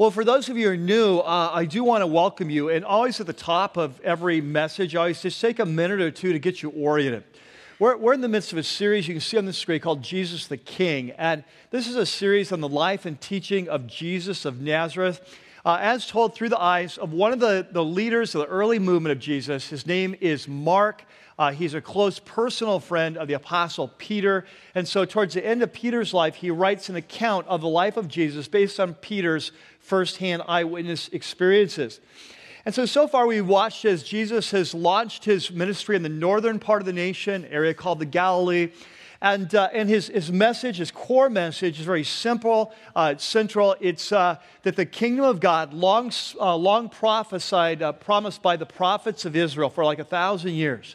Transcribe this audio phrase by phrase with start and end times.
[0.00, 2.70] Well, for those of you who are new, uh, I do want to welcome you.
[2.70, 6.10] And always at the top of every message, I always just take a minute or
[6.10, 7.22] two to get you oriented.
[7.78, 10.00] We're, we're in the midst of a series you can see on the screen called
[10.00, 11.10] Jesus the King.
[11.18, 15.20] And this is a series on the life and teaching of Jesus of Nazareth,
[15.66, 18.78] uh, as told through the eyes of one of the, the leaders of the early
[18.78, 19.68] movement of Jesus.
[19.68, 21.04] His name is Mark.
[21.40, 24.44] Uh, he's a close personal friend of the Apostle Peter.
[24.74, 27.96] And so, towards the end of Peter's life, he writes an account of the life
[27.96, 29.50] of Jesus based on Peter's
[29.90, 31.98] firsthand eyewitness experiences.
[32.64, 36.60] And so, so far, we've watched as Jesus has launched his ministry in the northern
[36.60, 38.70] part of the nation, area called the Galilee.
[39.20, 43.74] And, uh, and his, his message, his core message, is very simple, uh, it's central.
[43.80, 48.66] It's uh, that the kingdom of God, long, uh, long prophesied, uh, promised by the
[48.66, 50.94] prophets of Israel for like a thousand years,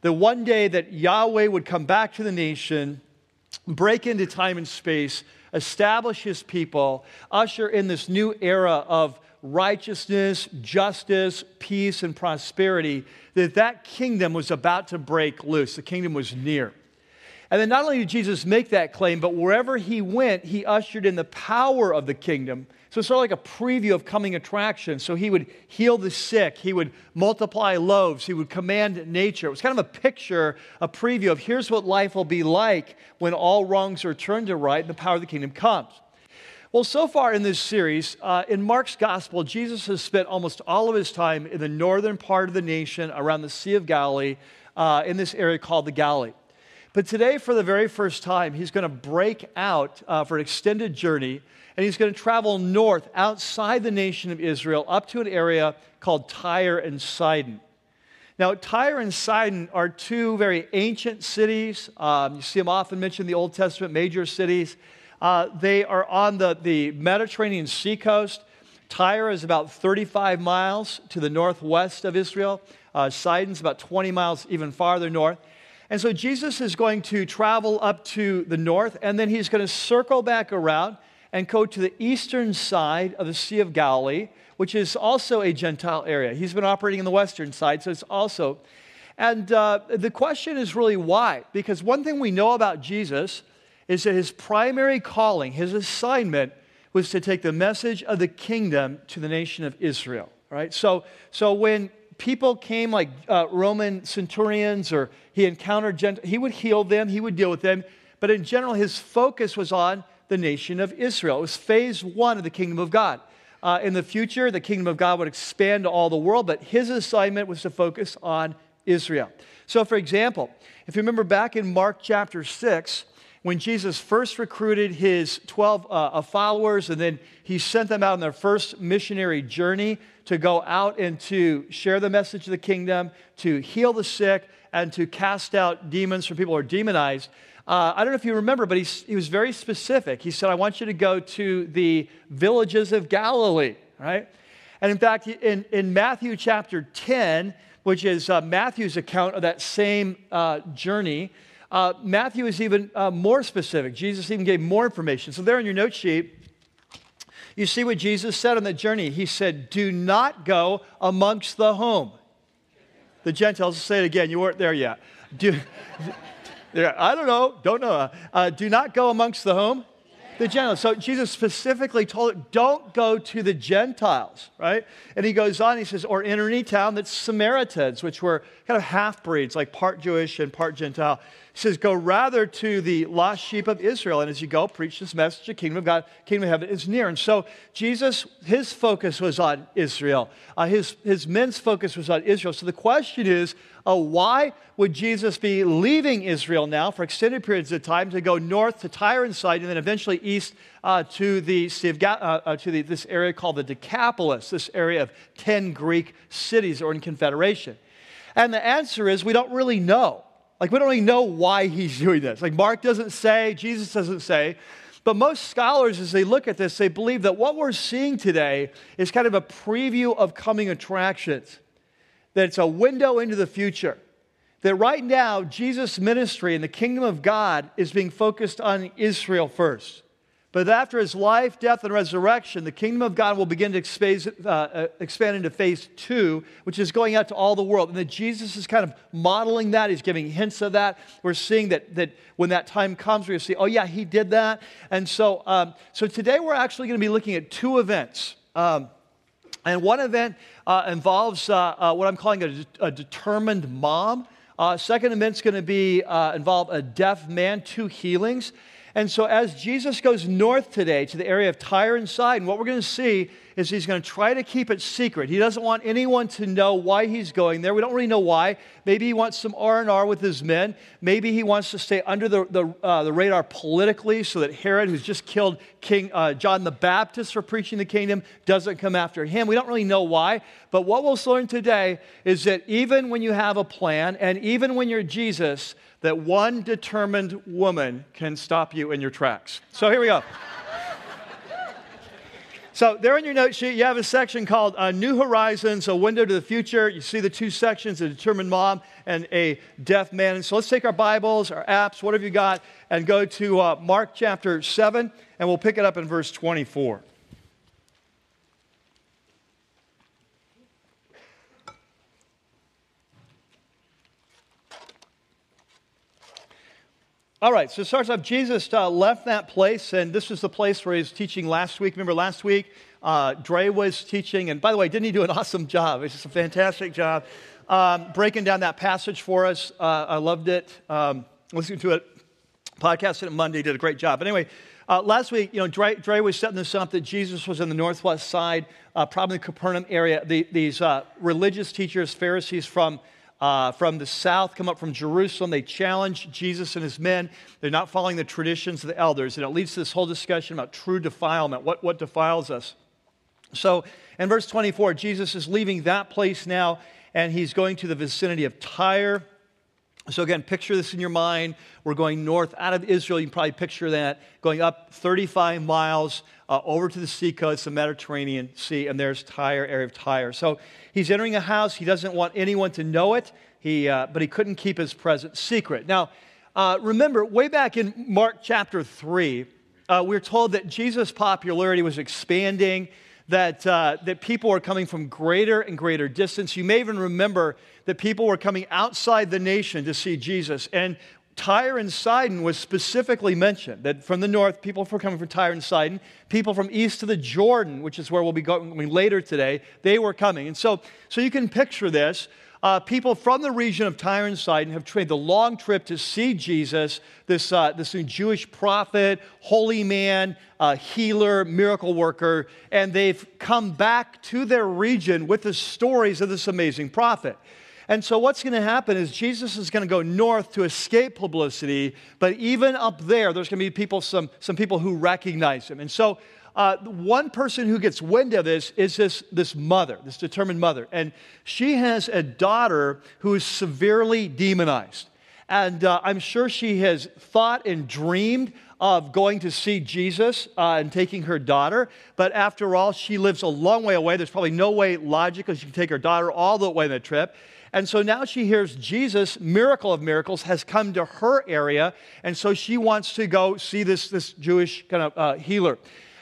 [0.00, 3.02] that one day that Yahweh would come back to the nation,
[3.66, 10.48] break into time and space, establish his people, usher in this new era of righteousness,
[10.60, 15.76] justice, peace, and prosperity, that that kingdom was about to break loose.
[15.76, 16.74] The kingdom was near.
[17.50, 21.04] And then not only did Jesus make that claim, but wherever he went, he ushered
[21.04, 24.34] in the power of the kingdom so it's sort of like a preview of coming
[24.34, 25.04] attractions.
[25.04, 29.46] So he would heal the sick, he would multiply loaves, he would command nature.
[29.46, 32.96] It was kind of a picture, a preview of here's what life will be like
[33.18, 35.92] when all wrongs are turned to right and the power of the kingdom comes.
[36.72, 40.88] Well, so far in this series, uh, in Mark's gospel, Jesus has spent almost all
[40.88, 44.36] of his time in the northern part of the nation around the Sea of Galilee,
[44.76, 46.32] uh, in this area called the Galilee.
[46.92, 50.40] But today, for the very first time, he's going to break out uh, for an
[50.40, 51.42] extended journey
[51.80, 55.74] and he's going to travel north outside the nation of Israel up to an area
[55.98, 57.58] called Tyre and Sidon.
[58.38, 61.88] Now, Tyre and Sidon are two very ancient cities.
[61.96, 64.76] Um, you see them often mentioned in the Old Testament, major cities.
[65.22, 68.42] Uh, they are on the, the Mediterranean seacoast.
[68.90, 72.60] Tyre is about 35 miles to the northwest of Israel.
[72.94, 75.38] Uh, Sidon's about 20 miles even farther north.
[75.88, 79.62] And so Jesus is going to travel up to the north, and then he's going
[79.62, 80.98] to circle back around
[81.32, 85.52] and go to the eastern side of the Sea of Galilee, which is also a
[85.52, 86.34] Gentile area.
[86.34, 88.58] He's been operating in the western side, so it's also.
[89.16, 91.44] And uh, the question is really why?
[91.52, 93.42] Because one thing we know about Jesus
[93.86, 96.52] is that his primary calling, his assignment,
[96.92, 100.28] was to take the message of the kingdom to the nation of Israel.
[100.48, 100.74] Right?
[100.74, 106.52] So, so when people came like uh, Roman centurions or he encountered gent- he would
[106.52, 107.84] heal them, he would deal with them.
[108.18, 111.38] But in general, his focus was on the nation of Israel.
[111.38, 113.20] It was phase one of the kingdom of God.
[113.62, 116.62] Uh, in the future, the kingdom of God would expand to all the world, but
[116.62, 118.54] his assignment was to focus on
[118.86, 119.30] Israel.
[119.66, 120.48] So, for example,
[120.86, 123.04] if you remember back in Mark chapter 6,
[123.42, 128.20] when Jesus first recruited his 12 uh, followers and then he sent them out on
[128.20, 133.10] their first missionary journey to go out and to share the message of the kingdom,
[133.38, 137.30] to heal the sick, and to cast out demons from people who are demonized.
[137.66, 140.22] Uh, I don't know if you remember, but he, he was very specific.
[140.22, 144.28] He said, I want you to go to the villages of Galilee, right?
[144.80, 149.60] And in fact, in, in Matthew chapter 10, which is uh, Matthew's account of that
[149.60, 151.32] same uh, journey,
[151.70, 153.94] uh, Matthew is even uh, more specific.
[153.94, 155.32] Jesus even gave more information.
[155.32, 156.34] So, there in your note sheet,
[157.54, 159.10] you see what Jesus said on the journey.
[159.10, 162.12] He said, Do not go amongst the home.
[163.22, 164.98] The Gentiles, say it again, you weren't there yet.
[165.36, 165.60] Do,
[166.72, 168.10] yeah, I don't know, don't know.
[168.32, 169.84] Uh, do not go amongst the home,
[170.38, 170.80] the Gentiles.
[170.80, 174.86] So Jesus specifically told it, don't go to the Gentiles, right?
[175.16, 178.76] And he goes on, he says, or enter any town that's Samaritans, which were kind
[178.76, 181.20] of half breeds, like part Jewish and part Gentile.
[181.60, 184.22] Says, Go rather to the lost sheep of Israel.
[184.22, 186.88] And as you go, preach this message the kingdom of God, kingdom of heaven is
[186.88, 187.06] near.
[187.06, 187.44] And so
[187.74, 190.30] Jesus, his focus was on Israel.
[190.56, 192.54] Uh, his, his men's focus was on Israel.
[192.54, 193.54] So the question is,
[193.86, 198.38] uh, why would Jesus be leaving Israel now for extended periods of time to go
[198.38, 201.70] north to Tyre and Sidon and then eventually east uh, to, the,
[202.02, 206.80] uh, uh, to the, this area called the Decapolis, this area of 10 Greek cities
[206.80, 207.76] were in confederation?
[208.34, 210.24] And the answer is we don't really know.
[210.60, 212.42] Like, we don't even know why he's doing this.
[212.42, 214.56] Like, Mark doesn't say, Jesus doesn't say.
[215.02, 218.70] But most scholars, as they look at this, they believe that what we're seeing today
[218.98, 221.58] is kind of a preview of coming attractions,
[222.34, 223.96] that it's a window into the future.
[224.60, 229.48] That right now, Jesus' ministry and the kingdom of God is being focused on Israel
[229.48, 230.02] first.
[230.52, 234.34] But after his life, death, and resurrection, the kingdom of God will begin to expand,
[234.44, 237.88] uh, uh, expand into phase two, which is going out to all the world.
[237.90, 239.90] And that Jesus is kind of modeling that.
[239.90, 240.98] He's giving hints of that.
[241.22, 244.04] We're seeing that, that when that time comes, we're going to see, oh, yeah, he
[244.04, 244.60] did that.
[244.90, 248.90] And so, um, so today we're actually going to be looking at two events Um,
[249.64, 250.36] and one event
[250.66, 254.26] uh, involves uh, uh, what I'm calling a, a determined mom.
[254.76, 256.02] Second event's going to be
[256.34, 258.52] involve a deaf man, two healings.
[258.94, 262.58] And so, as Jesus goes north today to the area of Tyre and Sidon, what
[262.58, 265.28] we're going to see is he's going to try to keep it secret.
[265.28, 267.74] He doesn't want anyone to know why he's going there.
[267.74, 268.56] We don't really know why.
[268.84, 270.74] Maybe he wants some R&R with his men.
[271.00, 274.88] Maybe he wants to stay under the, the, uh, the radar politically so that Herod,
[274.88, 279.24] who's just killed King uh, John the Baptist for preaching the kingdom, doesn't come after
[279.24, 279.46] him.
[279.46, 280.40] We don't really know why.
[280.70, 284.74] But what we'll learn today is that even when you have a plan and even
[284.74, 289.60] when you're Jesus, that one determined woman can stop you in your tracks.
[289.72, 290.22] So here we go.
[292.72, 295.94] So, there in your note sheet, you have a section called uh, New Horizons, a
[295.94, 296.88] window to the future.
[296.88, 300.36] You see the two sections a determined mom and a deaf man.
[300.36, 303.78] And so, let's take our Bibles, our apps, whatever you got, and go to uh,
[303.82, 307.02] Mark chapter 7, and we'll pick it up in verse 24.
[317.42, 320.48] All right, so it starts off Jesus uh, left that place, and this was the
[320.50, 321.94] place where he was teaching last week.
[321.94, 322.70] Remember last week,
[323.02, 326.02] uh, Dre was teaching, and by the way, didn't he do an awesome job?
[326.02, 327.24] It's just a fantastic job
[327.70, 329.72] um, breaking down that passage for us.
[329.80, 330.70] Uh, I loved it.
[330.90, 332.06] Um, listening to it,
[332.78, 334.18] podcasted it Monday, did a great job.
[334.18, 334.46] But anyway,
[334.86, 337.70] uh, last week, you know, Dre, Dre, was setting this up that Jesus was in
[337.70, 340.22] the northwest side, uh, probably the Capernaum area.
[340.26, 343.00] The, these uh, religious teachers, Pharisees from
[343.40, 345.50] uh, from the south come up from Jerusalem.
[345.50, 347.30] They challenge Jesus and his men.
[347.60, 349.36] They're not following the traditions of the elders.
[349.36, 352.74] And it leads to this whole discussion about true defilement what, what defiles us.
[353.52, 353.84] So
[354.18, 356.78] in verse 24, Jesus is leaving that place now,
[357.14, 359.24] and he's going to the vicinity of Tyre.
[360.08, 361.54] So, again, picture this in your mind.
[361.84, 363.20] We're going north out of Israel.
[363.20, 367.64] You can probably picture that going up 35 miles uh, over to the sea coast,
[367.64, 370.32] the Mediterranean Sea, and there's Tyre, area of Tyre.
[370.32, 370.58] So,
[370.92, 371.76] he's entering a house.
[371.76, 375.40] He doesn't want anyone to know it, he, uh, but he couldn't keep his presence
[375.40, 375.86] secret.
[375.86, 376.10] Now,
[376.56, 379.46] uh, remember, way back in Mark chapter 3,
[379.88, 382.88] uh, we we're told that Jesus' popularity was expanding
[383.28, 386.56] that, uh, that people were coming from greater and greater distance.
[386.56, 390.68] You may even remember that people were coming outside the nation to see Jesus.
[390.72, 390.96] And
[391.36, 395.52] Tyre and Sidon was specifically mentioned that from the north, people were coming from Tyre
[395.52, 396.00] and Sidon.
[396.28, 399.98] People from east to the Jordan, which is where we'll be going later today, they
[399.98, 400.48] were coming.
[400.48, 402.28] And so, so you can picture this.
[402.62, 405.96] Uh, people from the region of Tyre and Sidon have made the long trip to
[405.96, 413.26] see Jesus, this, uh, this Jewish prophet, holy man, uh, healer, miracle worker, and they've
[413.38, 417.38] come back to their region with the stories of this amazing prophet.
[417.90, 421.16] And so, what's going to happen is Jesus is going to go north to escape
[421.16, 425.68] publicity, but even up there, there's going to be people, some, some people who recognize
[425.68, 425.80] him.
[425.80, 426.18] And so,
[426.54, 430.86] uh, one person who gets wind of this is this, this mother, this determined mother.
[430.92, 431.10] And
[431.42, 435.08] she has a daughter who is severely demonized.
[435.48, 440.76] And uh, I'm sure she has thought and dreamed of going to see Jesus uh,
[440.78, 441.88] and taking her daughter.
[442.14, 444.16] But after all, she lives a long way away.
[444.16, 447.00] There's probably no way logically she can take her daughter all the way on the
[447.00, 447.34] trip.
[447.72, 451.94] And so now she hears Jesus, miracle of miracles, has come to her area.
[452.24, 455.78] And so she wants to go see this, this Jewish kind of uh, healer.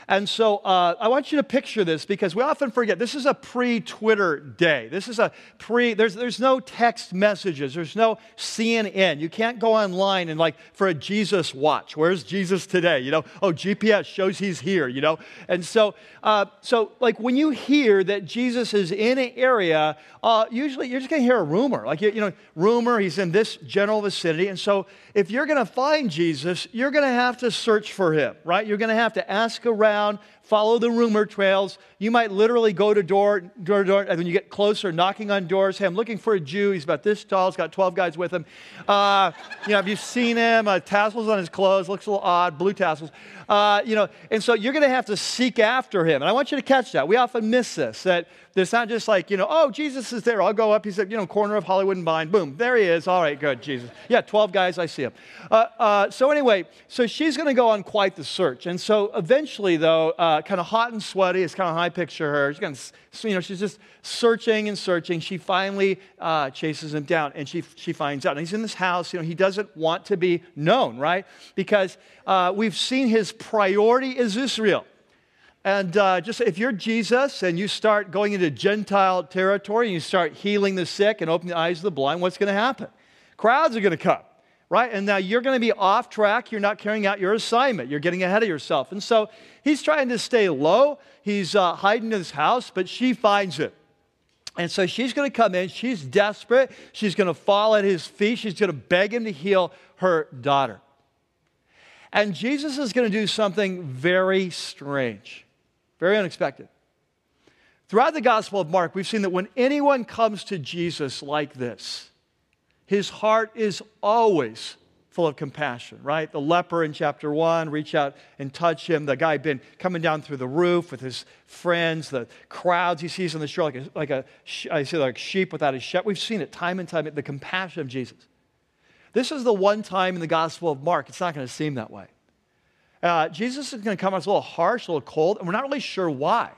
[0.09, 3.27] And so uh, I want you to picture this because we often forget this is
[3.27, 4.89] a pre Twitter day.
[4.91, 9.21] This is a pre, there's, there's no text messages, there's no CNN.
[9.21, 11.95] You can't go online and like for a Jesus watch.
[11.95, 13.01] Where's Jesus today?
[13.01, 15.19] You know, oh, GPS shows he's here, you know?
[15.47, 20.47] And so, uh, so like when you hear that Jesus is in an area, uh,
[20.51, 21.85] usually you're just going to hear a rumor.
[21.85, 24.49] Like, you, you know, rumor, he's in this general vicinity.
[24.49, 24.87] And so
[25.19, 28.65] if you're going to find Jesus, you're going to have to search for him, right?
[28.65, 31.79] You're going to have to ask around follow the rumor trails.
[31.99, 35.47] You might literally go to door, door door, and when you get closer, knocking on
[35.47, 35.77] doors.
[35.77, 36.71] Hey, I'm looking for a Jew.
[36.71, 37.51] He's about this tall.
[37.51, 38.47] He's got 12 guys with him.
[38.89, 39.33] Uh,
[39.65, 40.67] you know, have you seen him?
[40.67, 41.87] Uh, tassels on his clothes.
[41.87, 42.57] Looks a little odd.
[42.57, 43.11] Blue tassels.
[43.47, 46.23] Uh, you know, and so you're going to have to seek after him.
[46.23, 47.09] And I want you to catch that.
[47.09, 48.03] We often miss this.
[48.05, 48.27] That
[48.59, 50.43] it's not just like, you know, oh, Jesus is there.
[50.43, 50.85] I'll go up.
[50.85, 52.29] He's at, you know, corner of Hollywood and Vine.
[52.29, 53.07] Boom, there he is.
[53.07, 53.91] All right, good, Jesus.
[54.09, 55.13] Yeah, 12 guys, I see him.
[55.51, 58.67] Uh, uh, so anyway, so she's going to go on quite the search.
[58.67, 61.89] And so eventually, though, uh, kind of hot and sweaty, it's kind of how I
[61.89, 62.53] picture her.
[62.53, 62.77] She's, gonna,
[63.29, 65.21] you know, she's just searching and searching.
[65.21, 68.33] She finally uh, chases him down, and she, she finds out.
[68.33, 69.13] And he's in this house.
[69.13, 71.27] You know, he doesn't want to be known, right?
[71.55, 74.85] Because uh, we've seen his priority is Israel.
[75.65, 80.01] And uh, just if you're Jesus and you start going into Gentile territory and you
[80.01, 82.87] start healing the sick and opening the eyes of the blind, what's going to happen?
[83.37, 84.23] Crowds are going to come,
[84.71, 84.91] right?
[84.93, 86.53] And now you're going to be off track.
[86.53, 87.89] You're not carrying out your assignment.
[87.89, 88.93] You're getting ahead of yourself.
[88.93, 89.31] And so
[89.65, 90.99] he's trying to stay low.
[91.23, 93.75] He's uh, hiding in his house, but she finds it.
[94.57, 95.69] And so she's going to come in.
[95.69, 96.71] She's desperate.
[96.93, 98.39] She's going to fall at his feet.
[98.39, 100.81] She's going to beg him to heal her daughter.
[102.13, 105.47] And Jesus is going to do something very strange,
[106.01, 106.69] very unexpected.
[107.89, 112.08] Throughout the Gospel of Mark, we've seen that when anyone comes to Jesus like this,
[112.89, 114.77] his heart is always
[115.11, 116.33] full of compassion, right?
[116.33, 119.05] The leper in chapter one, reach out and touch him.
[119.05, 123.35] The guy been coming down through the roof with his friends, the crowds he sees
[123.35, 124.25] on the shore, like a, like a
[124.73, 126.07] I say like sheep without a shepherd.
[126.07, 128.17] We've seen it time and time, the compassion of Jesus.
[129.13, 131.75] This is the one time in the Gospel of Mark, it's not going to seem
[131.75, 132.07] that way.
[133.03, 135.53] Uh, Jesus is going to come out a little harsh, a little cold, and we're
[135.53, 136.53] not really sure why.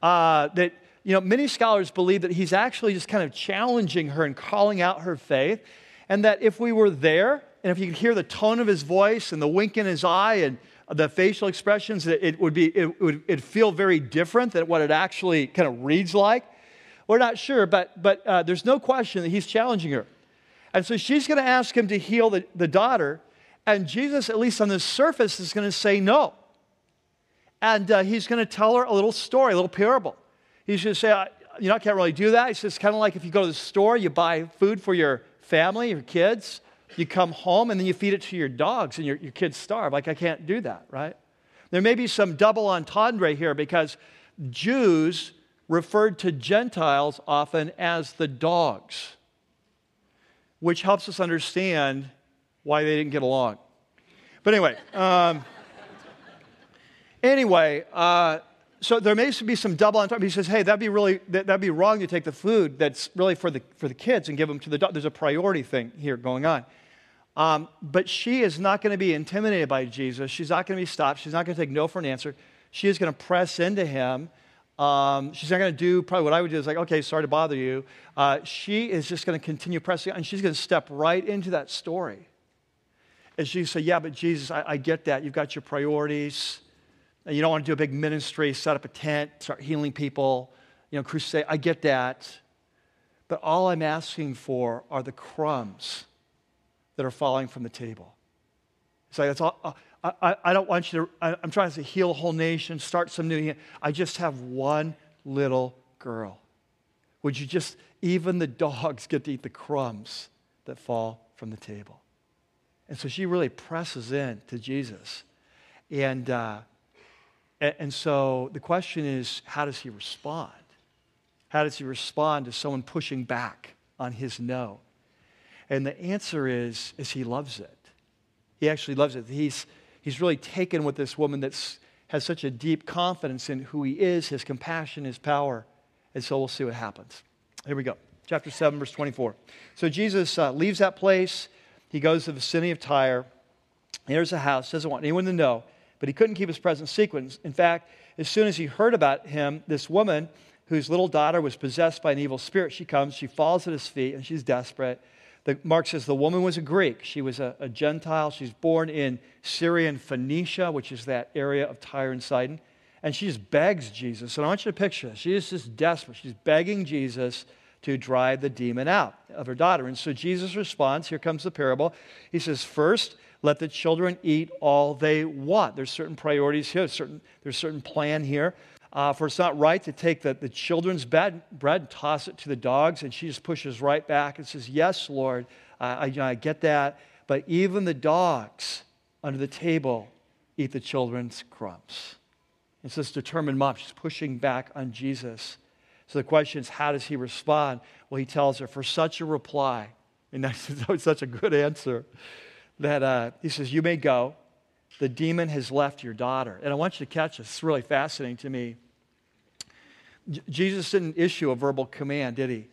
[0.00, 0.74] Uh, that
[1.06, 4.80] you know, many scholars believe that he's actually just kind of challenging her and calling
[4.80, 5.62] out her faith,
[6.08, 8.82] and that if we were there and if you could hear the tone of his
[8.82, 10.58] voice and the wink in his eye and
[10.90, 14.82] the facial expressions, that it would be it would it'd feel very different than what
[14.82, 16.44] it actually kind of reads like.
[17.06, 20.08] We're not sure, but but uh, there's no question that he's challenging her,
[20.74, 23.20] and so she's going to ask him to heal the, the daughter,
[23.64, 26.34] and Jesus, at least on the surface, is going to say no,
[27.62, 30.16] and uh, he's going to tell her a little story, a little parable.
[30.66, 31.26] Going to say,
[31.60, 32.48] you know, I can't really do that.
[32.48, 34.80] He says, It's kind of like if you go to the store, you buy food
[34.80, 36.60] for your family, your kids,
[36.96, 39.56] you come home and then you feed it to your dogs and your, your kids
[39.56, 39.92] starve.
[39.92, 41.16] Like, I can't do that, right?
[41.70, 43.96] There may be some double entendre here because
[44.50, 45.32] Jews
[45.68, 49.16] referred to Gentiles often as the dogs,
[50.60, 52.08] which helps us understand
[52.62, 53.58] why they didn't get along.
[54.42, 55.44] But anyway, um,
[57.22, 58.38] anyway, uh,
[58.80, 60.26] so there may be some double entendre.
[60.26, 63.34] He says, hey, that'd be really, that'd be wrong to take the food that's really
[63.34, 64.92] for the, for the kids and give them to the dog.
[64.92, 66.64] There's a priority thing here going on.
[67.36, 70.30] Um, but she is not going to be intimidated by Jesus.
[70.30, 71.20] She's not going to be stopped.
[71.20, 72.34] She's not going to take no for an answer.
[72.70, 74.30] She is going to press into him.
[74.78, 77.22] Um, she's not going to do probably what I would do is like, okay, sorry
[77.22, 77.84] to bother you.
[78.16, 81.50] Uh, she is just going to continue pressing, and she's going to step right into
[81.50, 82.28] that story.
[83.38, 85.24] And she say, yeah, but Jesus, I, I get that.
[85.24, 86.60] You've got your priorities.
[87.28, 90.52] You don't want to do a big ministry, set up a tent, start healing people,
[90.90, 91.44] you know, crusade.
[91.48, 92.38] I get that.
[93.26, 96.04] But all I'm asking for are the crumbs
[96.94, 98.14] that are falling from the table.
[99.10, 99.72] It's like, that's all, uh,
[100.04, 102.78] I, I, I don't want you to, I, I'm trying to heal a whole nation,
[102.78, 103.54] start some new.
[103.82, 106.38] I just have one little girl.
[107.22, 110.28] Would you just, even the dogs get to eat the crumbs
[110.66, 112.00] that fall from the table?
[112.88, 115.24] And so she really presses in to Jesus.
[115.90, 116.60] And, uh,
[117.60, 120.52] and so the question is how does he respond?
[121.48, 124.80] How does he respond to someone pushing back on his no?
[125.70, 127.78] And the answer is, is he loves it.
[128.58, 129.26] He actually loves it.
[129.28, 129.66] He's,
[130.00, 133.92] he's really taken with this woman that has such a deep confidence in who he
[133.92, 135.66] is, his compassion, his power.
[136.14, 137.22] And so we'll see what happens.
[137.66, 137.96] Here we go.
[138.26, 139.34] Chapter 7, verse 24.
[139.74, 141.48] So Jesus uh, leaves that place.
[141.88, 143.26] He goes to the vicinity of Tyre.
[144.06, 145.64] There's a house, doesn't want anyone to know,
[145.98, 147.38] but he couldn't keep his presence secret.
[147.44, 150.28] In fact, as soon as he heard about him, this woman
[150.66, 153.86] whose little daughter was possessed by an evil spirit, she comes, she falls at his
[153.86, 155.00] feet, and she's desperate.
[155.44, 157.04] The, Mark says the woman was a Greek.
[157.04, 158.30] She was a, a Gentile.
[158.30, 162.60] She's born in Syrian Phoenicia, which is that area of Tyre and Sidon.
[163.02, 164.36] And she just begs Jesus.
[164.36, 165.18] And I want you to picture this.
[165.18, 166.16] She is just desperate.
[166.16, 167.46] She's begging Jesus
[167.82, 169.86] to drive the demon out of her daughter.
[169.86, 171.08] And so Jesus responds.
[171.08, 171.94] Here comes the parable.
[172.32, 175.76] He says, First, let the children eat all they want.
[175.76, 178.54] There's certain priorities here, certain, there's certain plan here.
[178.92, 182.38] Uh, for it's not right to take the, the children's bed, bread and toss it
[182.38, 183.02] to the dogs.
[183.02, 185.46] And she just pushes right back and says, Yes, Lord,
[185.78, 186.98] I, I get that.
[187.26, 188.84] But even the dogs
[189.22, 190.08] under the table
[190.56, 192.16] eat the children's crumbs.
[192.84, 193.74] It's this determined mom.
[193.74, 195.58] She's pushing back on Jesus.
[196.06, 197.80] So the question is, how does he respond?
[198.08, 199.88] Well, he tells her, for such a reply,
[200.32, 200.70] and that's
[201.02, 202.06] such a good answer,
[202.78, 204.34] that uh, he says, You may go.
[204.98, 206.58] The demon has left your daughter.
[206.62, 207.48] And I want you to catch this.
[207.48, 208.76] It's really fascinating to me.
[210.48, 212.66] Jesus didn't issue a verbal command, did he?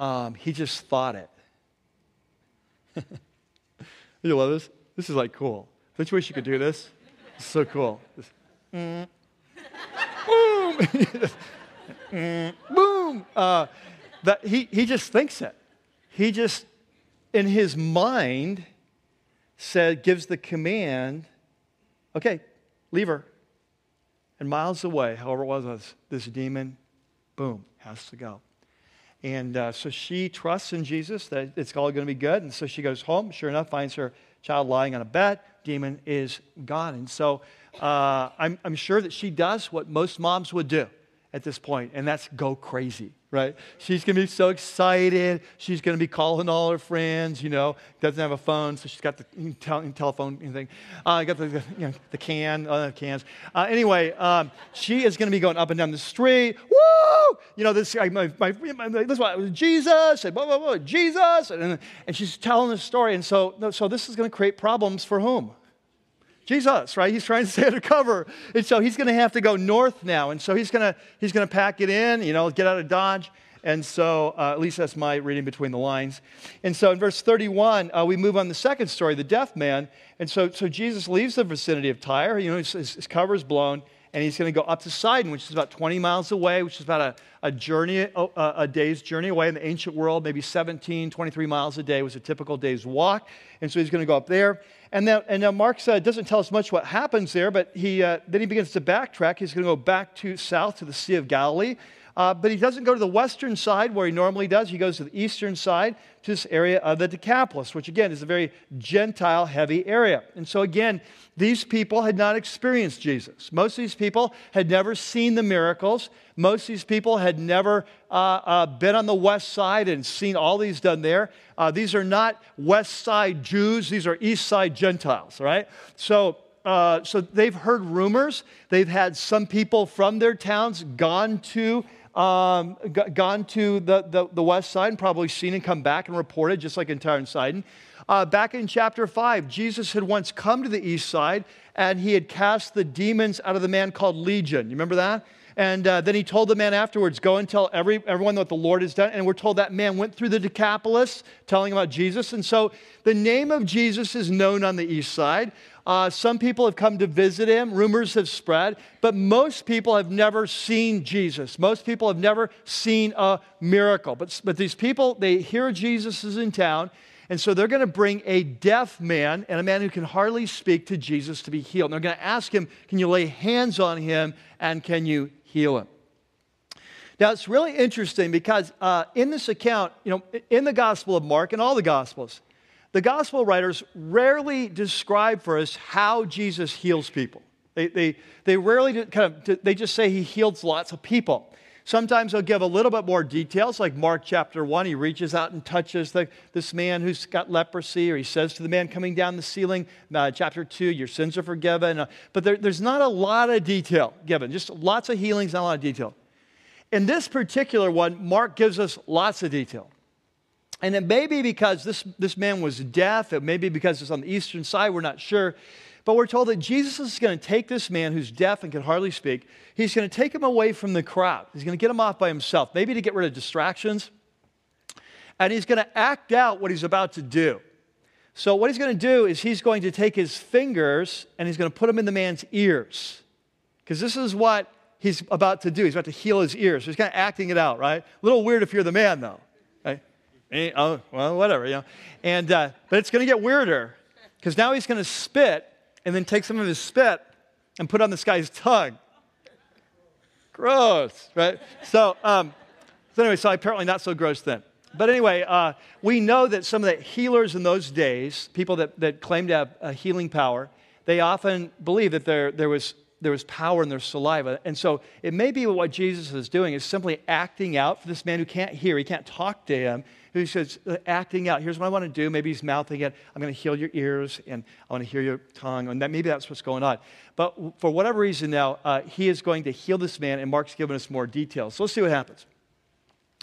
[0.00, 1.30] Um, he just thought it.
[4.22, 4.70] you love this?
[4.96, 5.68] This is like cool.
[5.96, 6.88] Don't you wish you could do this?
[7.36, 8.00] It's so cool.
[8.16, 8.30] Just,
[8.74, 9.08] mm.
[10.26, 10.76] boom!
[12.12, 13.26] mm, boom!
[13.34, 13.66] Uh,
[14.22, 15.54] that he, he just thinks it.
[16.10, 16.66] He just,
[17.34, 18.64] in his mind,
[19.58, 21.26] said, gives the command,
[22.14, 22.40] okay,
[22.92, 23.26] leave her.
[24.38, 26.76] And miles away, however it was, this demon,
[27.36, 28.40] boom, has to go.
[29.22, 32.42] And uh, so she trusts in Jesus that it's all going to be good.
[32.42, 33.30] And so she goes home.
[33.30, 34.12] Sure enough, finds her
[34.42, 35.40] child lying on a bed.
[35.64, 36.94] Demon is gone.
[36.94, 37.40] And so
[37.80, 40.86] uh, I'm, I'm sure that she does what most moms would do
[41.34, 43.56] at this point, and that's go crazy, right?
[43.78, 45.40] She's to be so excited.
[45.58, 49.00] She's to be calling all her friends, you know, doesn't have a phone, so she's
[49.00, 49.24] got the
[49.96, 50.68] telephone thing.
[51.04, 53.24] Uh, got the, you know, the can, uh, cans.
[53.52, 56.56] Uh, anyway, um, she is to be going up and down the street.
[56.70, 57.38] Woo!
[57.56, 61.50] You know, this, my, my, my, this was Jesus, and blah, blah, blah, Jesus.
[61.50, 63.12] And, and she's telling the story.
[63.16, 65.50] And so, so this is to create problems for whom?
[66.44, 67.12] Jesus, right?
[67.12, 68.26] He's trying to stay undercover.
[68.54, 70.30] And so he's going to have to go north now.
[70.30, 72.78] And so he's going to, he's going to pack it in, you know, get out
[72.78, 73.30] of Dodge.
[73.62, 76.20] And so, uh, at least that's my reading between the lines.
[76.62, 79.88] And so in verse 31, uh, we move on the second story, the deaf man.
[80.18, 82.38] And so, so Jesus leaves the vicinity of Tyre.
[82.38, 83.82] You know, his, his cover is blown
[84.14, 86.76] and he's going to go up to Sidon, which is about 20 miles away, which
[86.76, 90.22] is about a, a journey, a, a, day's journey away in the ancient world.
[90.22, 93.26] Maybe 17, 23 miles a day was a typical day's walk.
[93.60, 94.60] And so he's going to go up there.
[94.94, 98.00] And, then, and now Mark uh, doesn't tell us much what happens there, but he,
[98.00, 99.40] uh, then he begins to backtrack.
[99.40, 101.74] He's going to go back to south to the Sea of Galilee.
[102.16, 104.68] Uh, but he doesn't go to the western side where he normally does.
[104.68, 108.22] He goes to the eastern side to this area of the Decapolis, which again is
[108.22, 110.22] a very Gentile heavy area.
[110.36, 111.00] And so, again,
[111.36, 113.50] these people had not experienced Jesus.
[113.52, 116.08] Most of these people had never seen the miracles.
[116.36, 120.36] Most of these people had never uh, uh, been on the west side and seen
[120.36, 121.30] all these done there.
[121.58, 125.68] Uh, these are not west side Jews, these are east side Gentiles, right?
[125.96, 128.42] So, uh, so they've heard rumors.
[128.70, 134.28] They've had some people from their towns gone to um, g- gone to the, the,
[134.32, 137.18] the, west side and probably seen and come back and reported, just like in Tyre
[137.18, 137.64] and Sidon.
[138.08, 141.44] Uh, back in chapter 5, Jesus had once come to the east side
[141.74, 144.66] and he had cast the demons out of the man called Legion.
[144.66, 145.26] You remember that?
[145.56, 148.56] And uh, then he told the man afterwards, Go and tell every, everyone what the
[148.56, 149.10] Lord has done.
[149.10, 152.32] And we're told that man went through the Decapolis telling about Jesus.
[152.32, 152.72] And so
[153.04, 155.52] the name of Jesus is known on the east side.
[155.86, 160.10] Uh, some people have come to visit him, rumors have spread, but most people have
[160.10, 161.58] never seen Jesus.
[161.58, 164.16] Most people have never seen a miracle.
[164.16, 166.90] But, but these people, they hear Jesus is in town,
[167.28, 170.46] and so they're going to bring a deaf man and a man who can hardly
[170.46, 171.90] speak to Jesus to be healed.
[171.90, 175.30] And they're going to ask him, Can you lay hands on him and can you
[175.54, 175.86] heal him?
[177.20, 181.22] Now, it's really interesting because uh, in this account, you know, in the Gospel of
[181.22, 182.40] Mark and all the Gospels,
[182.90, 187.42] the gospel writers rarely describe for us how Jesus heals people.
[187.74, 191.52] They, they, they rarely kind of, they just say he heals lots of people.
[191.86, 194.86] Sometimes they'll give a little bit more details, like Mark chapter 1.
[194.86, 198.62] He reaches out and touches the, this man who's got leprosy, or he says to
[198.62, 201.98] the man coming down the ceiling, uh, chapter 2, your sins are forgiven.
[201.98, 205.60] Uh, but there, there's not a lot of detail given, just lots of healings, not
[205.60, 206.14] a lot of detail.
[206.90, 209.90] In this particular one, Mark gives us lots of detail.
[210.80, 214.10] And it may be because this, this man was deaf, it may be because it's
[214.10, 215.54] on the eastern side, we're not sure.
[216.04, 218.82] But we're told that Jesus is going to take this man who's deaf and can
[218.82, 221.46] hardly speak, he's going to take him away from the crowd.
[221.54, 224.10] He's going to get him off by himself, maybe to get rid of distractions.
[225.38, 227.60] And he's going to act out what he's about to do.
[228.34, 231.56] So, what he's going to do is he's going to take his fingers and he's
[231.56, 233.22] going to put them in the man's ears.
[233.78, 235.84] Because this is what he's about to do.
[235.84, 236.84] He's about to heal his ears.
[236.84, 238.02] So he's kind of acting it out, right?
[238.02, 239.40] A little weird if you're the man, though.
[240.54, 241.84] Eh, oh, well, whatever, you know.
[242.22, 243.96] And, uh, but it's going to get weirder
[244.38, 245.66] because now he's going to spit
[246.04, 247.20] and then take some of his spit
[247.78, 248.98] and put on this guy's tongue.
[250.52, 251.58] Gross, right?
[251.82, 252.54] So, um,
[253.16, 254.62] so anyway, so apparently not so gross then.
[254.96, 258.98] But anyway, uh, we know that some of the healers in those days, people that,
[259.00, 260.70] that claimed to have a healing power,
[261.04, 264.60] they often believed that there, there, was, there was power in their saliva.
[264.64, 268.24] And so it may be what Jesus is doing is simply acting out for this
[268.24, 271.78] man who can't hear, he can't talk to him who says, uh, acting out, here's
[271.78, 272.28] what I want to do.
[272.28, 273.14] Maybe he's mouthing it.
[273.34, 275.88] I'm going to heal your ears and I want to hear your tongue.
[275.88, 276.98] And that, maybe that's what's going on.
[277.36, 280.74] But for whatever reason now, uh, he is going to heal this man, and Mark's
[280.74, 281.76] given us more details.
[281.76, 282.46] So let's see what happens.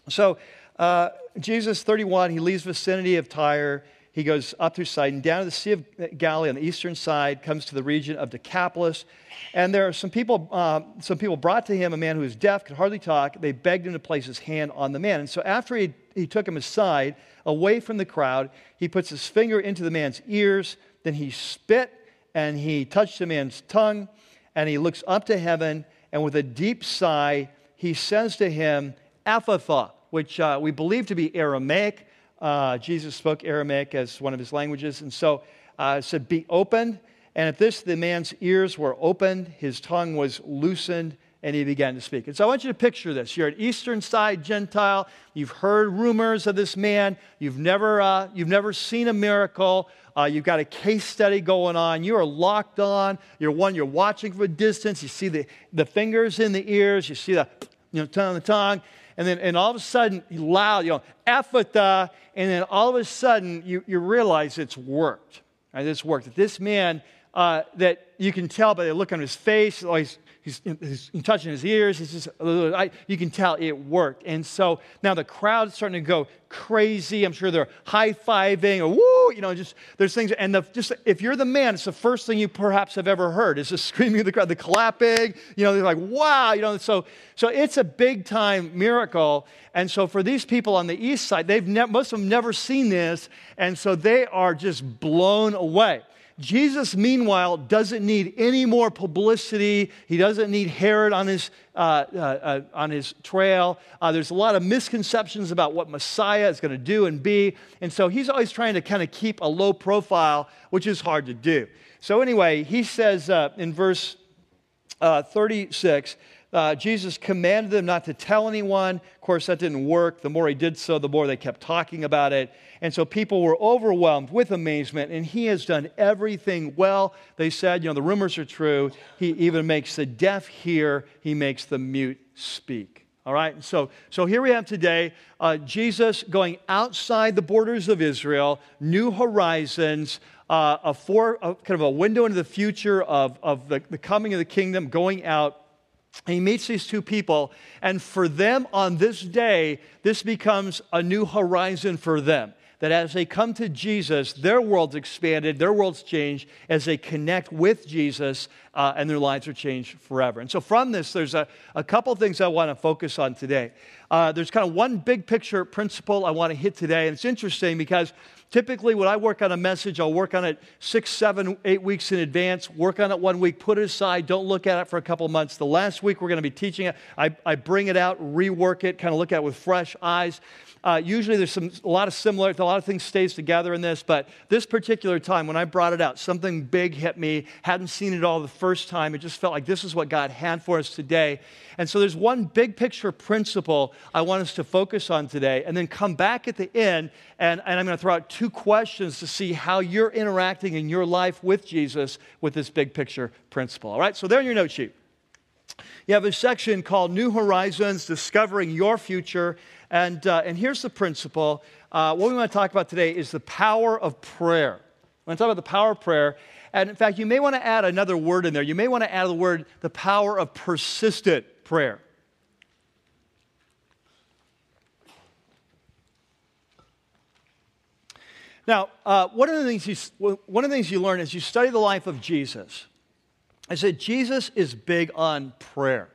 [0.09, 0.37] So,
[0.77, 3.85] uh, Jesus, 31, he leaves vicinity of Tyre.
[4.13, 5.85] He goes up through Sidon, down to the Sea of
[6.17, 9.05] Galilee on the eastern side, comes to the region of Decapolis.
[9.53, 12.35] And there are some people, uh, some people brought to him a man who was
[12.35, 13.39] deaf, could hardly talk.
[13.39, 15.21] They begged him to place his hand on the man.
[15.21, 19.27] And so after he, he took him aside, away from the crowd, he puts his
[19.27, 20.75] finger into the man's ears.
[21.03, 21.91] Then he spit
[22.35, 24.09] and he touched the man's tongue.
[24.55, 25.85] And he looks up to heaven.
[26.11, 28.93] And with a deep sigh, he says to him,
[29.25, 32.07] Ephphatha, which uh, we believe to be Aramaic.
[32.41, 35.01] Uh, Jesus spoke Aramaic as one of his languages.
[35.01, 35.43] And so
[35.77, 36.99] uh, said, Be opened.
[37.35, 41.95] And at this, the man's ears were opened, his tongue was loosened, and he began
[41.95, 42.27] to speak.
[42.27, 43.37] And so I want you to picture this.
[43.37, 45.07] You're an Eastern side Gentile.
[45.33, 47.17] You've heard rumors of this man.
[47.39, 49.89] You've never, uh, you've never seen a miracle.
[50.15, 52.03] Uh, you've got a case study going on.
[52.03, 53.17] You are locked on.
[53.39, 55.01] You're one, you're watching from a distance.
[55.01, 57.07] You see the, the fingers in the ears.
[57.07, 57.47] You see the,
[57.91, 58.81] you know, tongue on the tongue.
[59.17, 62.09] And then and all of a sudden, loud, you know, ephphatha.
[62.35, 65.41] And then all of a sudden, you, you realize it's worked.
[65.73, 65.85] Right?
[65.85, 66.25] It's worked.
[66.25, 67.01] That this man,
[67.33, 70.03] uh, that you can tell by the look on his face, oh,
[70.41, 71.97] he's, he's, touching his ears.
[71.97, 74.23] He's just, I, you can tell it worked.
[74.25, 77.23] And so now the crowd's starting to go crazy.
[77.23, 80.31] I'm sure they're high fiving or woo, you know, just there's things.
[80.33, 83.31] And the, just if you're the man, it's the first thing you perhaps have ever
[83.31, 85.33] heard is the screaming of the crowd, the clapping.
[85.55, 86.77] You know, they're like, wow, you know.
[86.77, 89.47] So so it's a big time miracle.
[89.73, 92.51] And so for these people on the east side, they've ne- most of them never
[92.51, 96.01] seen this, and so they are just blown away.
[96.41, 99.91] Jesus, meanwhile, doesn't need any more publicity.
[100.07, 103.79] He doesn't need Herod on his, uh, uh, uh, on his trail.
[104.01, 107.55] Uh, there's a lot of misconceptions about what Messiah is going to do and be.
[107.79, 111.27] And so he's always trying to kind of keep a low profile, which is hard
[111.27, 111.67] to do.
[111.99, 114.17] So, anyway, he says uh, in verse
[114.99, 116.17] uh, 36
[116.53, 118.95] uh, Jesus commanded them not to tell anyone.
[118.95, 120.21] Of course, that didn't work.
[120.21, 122.51] The more he did so, the more they kept talking about it.
[122.81, 127.13] And so people were overwhelmed with amazement, and he has done everything well.
[127.37, 128.91] They said, you know, the rumors are true.
[129.17, 133.05] He even makes the deaf hear, he makes the mute speak.
[133.23, 138.01] All right, so, so here we have today uh, Jesus going outside the borders of
[138.01, 143.69] Israel, new horizons, uh, a, a kind of a window into the future of, of
[143.69, 145.60] the, the coming of the kingdom, going out
[146.27, 151.25] he meets these two people, and for them on this day, this becomes a new
[151.25, 152.53] horizon for them.
[152.79, 157.53] That as they come to Jesus, their world's expanded, their world's changed as they connect
[157.53, 160.41] with Jesus, uh, and their lives are changed forever.
[160.41, 163.71] And so, from this, there's a, a couple things I want to focus on today.
[164.09, 167.25] Uh, there's kind of one big picture principle I want to hit today, and it's
[167.25, 168.13] interesting because
[168.51, 172.11] Typically, when I work on a message, I'll work on it six, seven, eight weeks
[172.11, 174.97] in advance, work on it one week, put it aside, don't look at it for
[174.97, 175.55] a couple months.
[175.55, 176.97] The last week we're going to be teaching it.
[177.17, 180.41] I, I bring it out, rework it, kind of look at it with fresh eyes.
[180.83, 183.81] Uh, usually there's some, a lot of similar, a lot of things stays together in
[183.81, 187.45] this, but this particular time when I brought it out, something big hit me.
[187.61, 189.15] Hadn't seen it all the first time.
[189.15, 191.39] It just felt like this is what God had for us today.
[191.81, 195.75] And so there's one big picture principle I want us to focus on today, and
[195.75, 199.17] then come back at the end, and, and I'm going to throw out two questions
[199.17, 203.89] to see how you're interacting in your life with Jesus with this big picture principle.
[203.89, 204.93] All right, so there in your note sheet.
[206.05, 209.57] You have a section called New Horizons Discovering Your Future.
[209.89, 211.63] And, uh, and here's the principle.
[211.91, 214.81] Uh, what we want to talk about today is the power of prayer.
[215.25, 216.37] We want to talk about the power of prayer.
[216.73, 218.61] And in fact, you may want to add another word in there.
[218.61, 222.01] You may want to add the word the power of persistent prayer.
[228.67, 231.39] Now, uh, one, of the things you, one of the things you learn as you
[231.39, 232.87] study the life of Jesus
[233.69, 236.09] is that Jesus is big on prayer.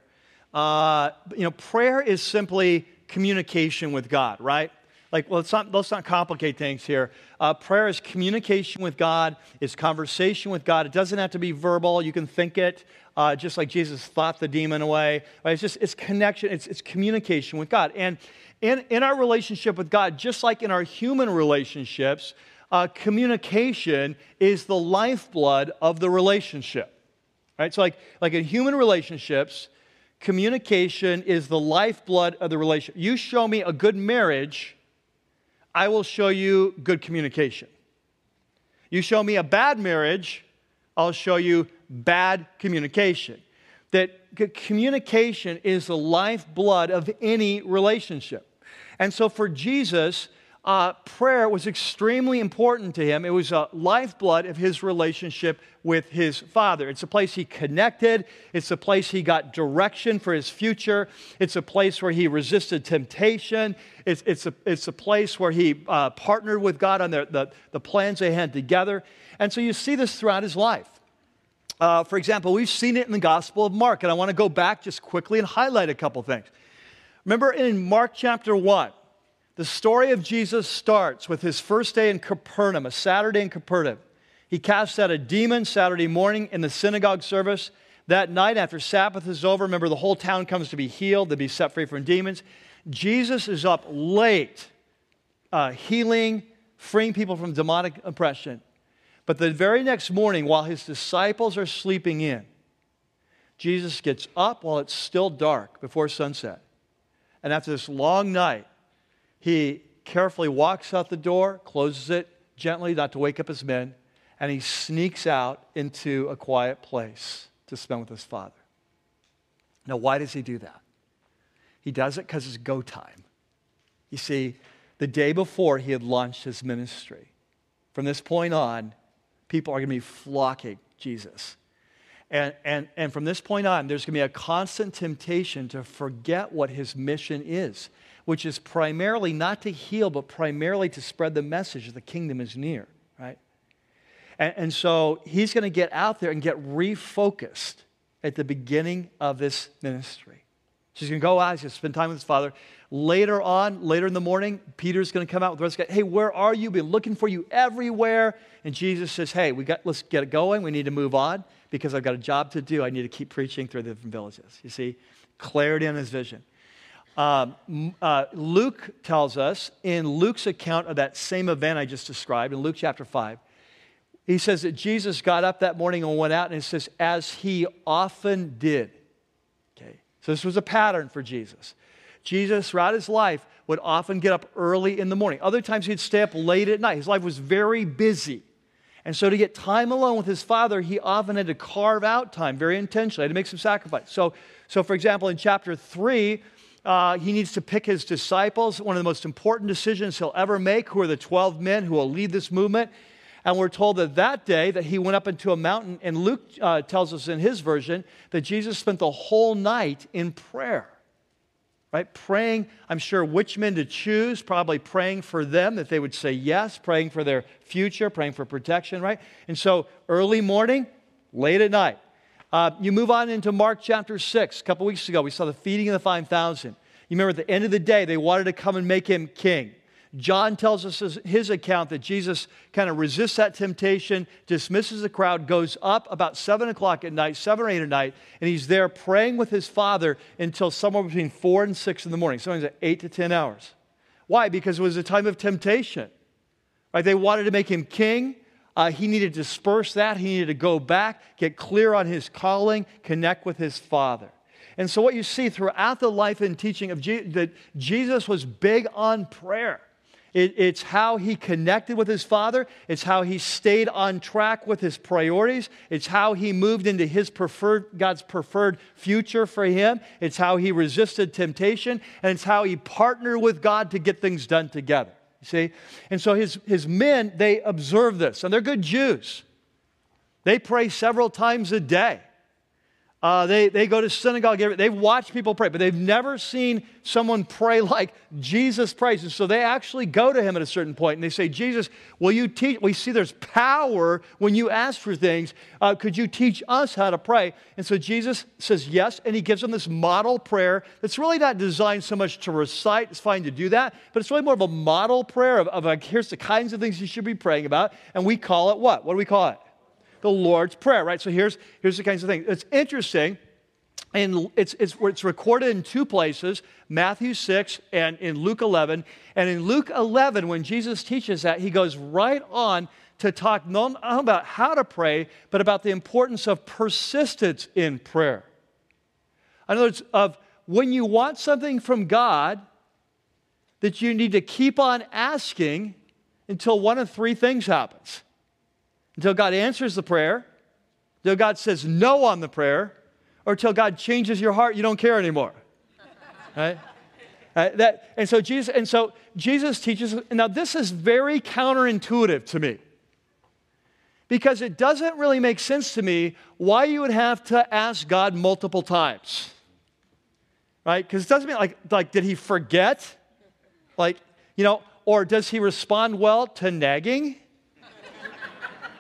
[0.53, 4.71] Uh, you know, prayer is simply communication with God, right?
[5.11, 7.13] Like, well, let's not, let's not complicate things here.
[7.41, 10.85] Uh, prayer is communication with God, it's conversation with God.
[10.85, 12.85] It doesn't have to be verbal, you can think it,
[13.17, 15.25] uh, just like Jesus thought the demon away.
[15.45, 15.53] Right?
[15.53, 17.93] It's just, it's connection, it's, it's communication with God.
[17.97, 18.19] And
[18.61, 22.35] in, in our relationship with God, just like in our human relationships,
[22.71, 26.93] uh, communication is the lifeblood of the relationship.
[27.59, 27.73] Right?
[27.73, 29.69] So, like, like in human relationships,
[30.21, 33.01] communication is the lifeblood of the relationship.
[33.01, 34.77] You show me a good marriage,
[35.75, 37.69] I will show you good communication.
[38.91, 40.45] You show me a bad marriage,
[40.97, 43.41] I'll show you bad communication.
[43.93, 44.11] That
[44.55, 48.65] communication is the lifeblood of any relationship.
[48.99, 50.29] And so for Jesus,
[50.67, 53.25] uh, prayer was extremely important to him.
[53.25, 56.89] It was a lifeblood of his relationship with his father.
[56.89, 61.55] It's a place he connected, it's a place he got direction for his future, it's
[61.55, 66.11] a place where he resisted temptation, it's, it's, a, it's a place where he uh,
[66.11, 69.05] partnered with God on the, the, the, plans they had together.
[69.39, 70.89] And so you see this throughout his life.
[71.81, 74.35] Uh, for example, we've seen it in the Gospel of Mark, and I want to
[74.35, 76.47] go back just quickly and highlight a couple things.
[77.25, 78.93] Remember in Mark chapter 1,
[79.57, 83.99] the story of Jesus starts with his first day in Capernaum, a Saturday in Capernaum.
[84.49, 87.71] He casts out a demon Saturday morning in the synagogue service.
[88.07, 91.37] That night, after Sabbath is over, remember the whole town comes to be healed, to
[91.37, 92.43] be set free from demons.
[92.89, 94.69] Jesus is up late,
[95.53, 96.43] uh, healing,
[96.77, 98.63] freeing people from demonic oppression.
[99.27, 102.47] But the very next morning, while his disciples are sleeping in,
[103.59, 106.63] Jesus gets up while it's still dark before sunset.
[107.43, 108.67] And after this long night,
[109.41, 113.95] he carefully walks out the door, closes it gently, not to wake up his men,
[114.39, 118.53] and he sneaks out into a quiet place to spend with his father.
[119.87, 120.81] Now, why does he do that?
[121.81, 123.25] He does it because it's go time.
[124.11, 124.57] You see,
[124.99, 127.33] the day before he had launched his ministry.
[127.93, 128.95] From this point on,
[129.49, 131.57] people are going to be flocking Jesus.
[132.31, 135.85] And, and, and from this point on, there's going to be a constant temptation to
[135.85, 137.89] forget what his mission is,
[138.25, 142.41] which is primarily not to heal, but primarily to spread the message that the kingdom
[142.41, 143.39] is near, right?
[144.39, 147.77] And, and so he's going to get out there and get refocused
[148.25, 150.43] at the beginning of this ministry.
[150.95, 152.53] So he's going to go out, he's going to spend time with his father.
[152.91, 155.87] Later on, later in the morning, Peter's going to come out with the rest of
[155.87, 155.97] the guys.
[155.97, 156.71] Hey, where are you?
[156.71, 158.37] Been looking for you everywhere.
[158.65, 160.63] And Jesus says, Hey, we got, let's get it going.
[160.63, 162.85] We need to move on because I've got a job to do.
[162.85, 164.61] I need to keep preaching through the different villages.
[164.63, 164.97] You see,
[165.39, 166.45] clarity in his vision.
[167.17, 172.53] Um, uh, Luke tells us in Luke's account of that same event I just described,
[172.53, 173.39] in Luke chapter 5,
[174.27, 177.33] he says that Jesus got up that morning and went out, and it says, as
[177.33, 178.91] he often did.
[179.77, 181.75] Okay, so this was a pattern for Jesus.
[182.27, 185.39] Jesus, throughout his life, would often get up early in the morning.
[185.41, 186.97] Other times he'd stay up late at night.
[186.97, 188.43] His life was very busy.
[189.05, 192.33] And so, to get time alone with his father, he often had to carve out
[192.33, 194.11] time very intentionally, had to make some sacrifice.
[194.11, 194.35] So,
[194.67, 196.43] so for example, in chapter 3,
[196.85, 200.59] uh, he needs to pick his disciples, one of the most important decisions he'll ever
[200.59, 202.91] make, who are the 12 men who will lead this movement.
[203.45, 206.43] And we're told that that day that he went up into a mountain, and Luke
[206.61, 210.89] uh, tells us in his version that Jesus spent the whole night in prayer
[211.93, 212.13] right?
[212.13, 216.33] Praying, I'm sure, which men to choose, probably praying for them that they would say
[216.33, 219.21] yes, praying for their future, praying for protection, right?
[219.49, 220.87] And so early morning,
[221.33, 221.99] late at night.
[222.53, 224.61] Uh, you move on into Mark chapter 6.
[224.61, 226.77] A couple weeks ago, we saw the feeding of the 5,000.
[227.09, 229.29] You remember at the end of the day, they wanted to come and make him
[229.29, 229.75] king.
[230.17, 235.47] John tells us his account that Jesus kind of resists that temptation, dismisses the crowd,
[235.47, 238.89] goes up about 7 o'clock at night, 7 or 8 at night, and he's there
[238.89, 243.01] praying with his father until somewhere between 4 and 6 in the morning, sometimes 8
[243.01, 243.75] to 10 hours.
[244.27, 244.49] Why?
[244.49, 246.11] Because it was a time of temptation.
[246.95, 247.05] Right?
[247.05, 248.37] They wanted to make him king.
[248.75, 250.17] Uh, he needed to disperse that.
[250.17, 254.31] He needed to go back, get clear on his calling, connect with his father.
[254.79, 258.45] And so, what you see throughout the life and teaching of Jesus, that Jesus was
[258.45, 259.81] big on prayer.
[260.37, 262.67] It, it's how he connected with his father.
[262.89, 265.71] It's how he stayed on track with his priorities.
[265.89, 269.99] It's how he moved into his preferred, God's preferred future for him.
[270.21, 272.03] It's how he resisted temptation.
[272.23, 275.13] And it's how he partnered with God to get things done together.
[275.41, 275.73] You see?
[276.11, 279.43] And so his, his men, they observe this, and they're good Jews.
[280.45, 282.21] They pray several times a day.
[283.23, 287.45] Uh, they, they go to synagogue, they've watched people pray, but they've never seen someone
[287.45, 289.23] pray like Jesus prays.
[289.23, 291.89] And so they actually go to him at a certain point and they say, Jesus,
[292.19, 292.79] will you teach?
[292.83, 295.55] We see there's power when you ask for things.
[295.81, 297.55] Uh, could you teach us how to pray?
[297.79, 301.57] And so Jesus says yes, and he gives them this model prayer that's really not
[301.57, 303.11] designed so much to recite.
[303.11, 305.87] It's fine to do that, but it's really more of a model prayer of, of
[305.87, 307.95] like, here's the kinds of things you should be praying about.
[308.13, 309.07] And we call it what?
[309.07, 309.59] What do we call it?
[310.21, 311.21] The Lord's Prayer, right?
[311.21, 312.47] So here's, here's the kinds of things.
[312.49, 313.39] It's interesting,
[314.15, 319.05] and it's, it's, it's recorded in two places Matthew 6 and in Luke 11.
[319.35, 323.99] And in Luke 11, when Jesus teaches that, he goes right on to talk not
[324.03, 328.45] about how to pray, but about the importance of persistence in prayer.
[329.69, 332.61] In other words, of when you want something from God,
[333.81, 335.95] that you need to keep on asking
[336.49, 338.23] until one of three things happens
[339.17, 340.47] until God answers the prayer,
[341.25, 342.93] until God says no on the prayer,
[343.45, 345.53] or until God changes your heart, you don't care anymore.
[346.57, 346.79] right?
[347.55, 350.15] Uh, that, and so Jesus, and so Jesus teaches.
[350.31, 352.79] Now, this is very counterintuitive to me
[354.29, 358.35] because it doesn't really make sense to me why you would have to ask God
[358.35, 359.51] multiple times,
[360.85, 361.07] right?
[361.07, 363.17] Because it doesn't mean like like did he forget,
[363.97, 364.19] like
[364.57, 367.37] you know, or does he respond well to nagging?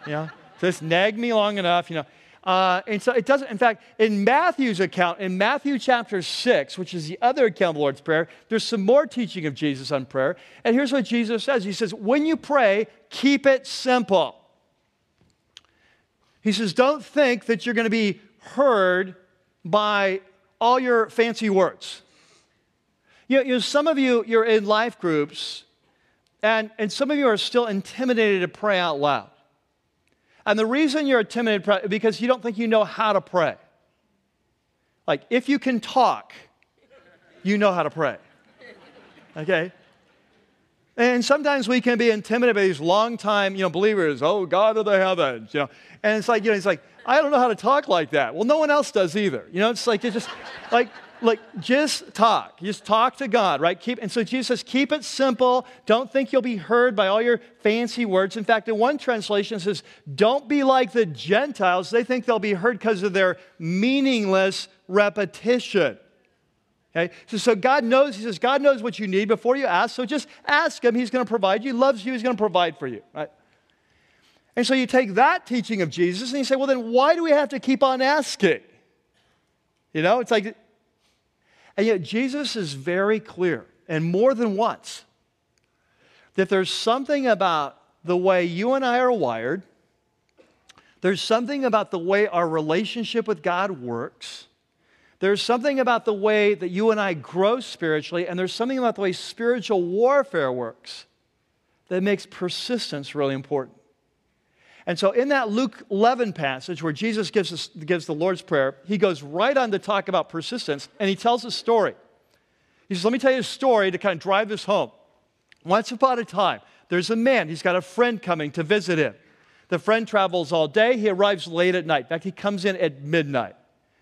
[0.06, 2.06] You know, just nag me long enough, you know.
[2.46, 6.94] Uh, and so it doesn't, in fact, in Matthew's account, in Matthew chapter 6, which
[6.94, 10.06] is the other account of the Lord's Prayer, there's some more teaching of Jesus on
[10.06, 10.36] prayer.
[10.62, 14.36] And here's what Jesus says He says, When you pray, keep it simple.
[16.40, 19.16] He says, Don't think that you're going to be heard
[19.64, 20.20] by
[20.60, 22.02] all your fancy words.
[23.26, 25.64] You know, you know, some of you, you're in life groups,
[26.44, 29.30] and, and some of you are still intimidated to pray out loud.
[30.46, 33.56] And the reason you're intimidated because you don't think you know how to pray.
[35.06, 36.32] Like, if you can talk,
[37.42, 38.16] you know how to pray.
[39.36, 39.72] Okay?
[40.96, 44.22] And sometimes we can be intimidated by these long-time, you know, believers.
[44.22, 45.68] Oh, God of the heavens, you know.
[46.02, 48.34] And it's like, you know, it's like, I don't know how to talk like that.
[48.34, 49.46] Well, no one else does either.
[49.52, 50.28] You know, it's like it's just
[50.72, 50.88] like
[51.22, 52.60] like just talk.
[52.60, 53.78] Just talk to God, right?
[53.78, 55.66] Keep and so Jesus says, keep it simple.
[55.86, 58.36] Don't think you'll be heard by all your fancy words.
[58.36, 59.82] In fact, in one translation says,
[60.14, 61.90] don't be like the Gentiles.
[61.90, 65.98] They think they'll be heard because of their meaningless repetition.
[66.94, 67.12] Okay?
[67.26, 69.94] So, so God knows, he says, God knows what you need before you ask.
[69.94, 70.94] So just ask him.
[70.94, 71.72] He's going to provide you.
[71.72, 72.12] He loves you.
[72.12, 73.02] He's going to provide for you.
[73.14, 73.30] Right?
[74.56, 77.22] And so you take that teaching of Jesus and you say, well, then why do
[77.22, 78.60] we have to keep on asking?
[79.92, 80.56] You know, it's like,
[81.76, 85.04] and yet Jesus is very clear, and more than once,
[86.34, 89.62] that there's something about the way you and I are wired,
[91.00, 94.46] there's something about the way our relationship with God works
[95.18, 98.96] there's something about the way that you and I grow spiritually, and there's something about
[98.96, 101.06] the way spiritual warfare works
[101.88, 103.75] that makes persistence really important.
[104.86, 108.76] And so, in that Luke 11 passage where Jesus gives, us, gives the Lord's Prayer,
[108.86, 111.94] he goes right on to talk about persistence, and he tells a story.
[112.88, 114.92] He says, Let me tell you a story to kind of drive this home.
[115.64, 119.14] Once upon a time, there's a man, he's got a friend coming to visit him.
[119.68, 122.02] The friend travels all day, he arrives late at night.
[122.02, 123.56] In fact, he comes in at midnight.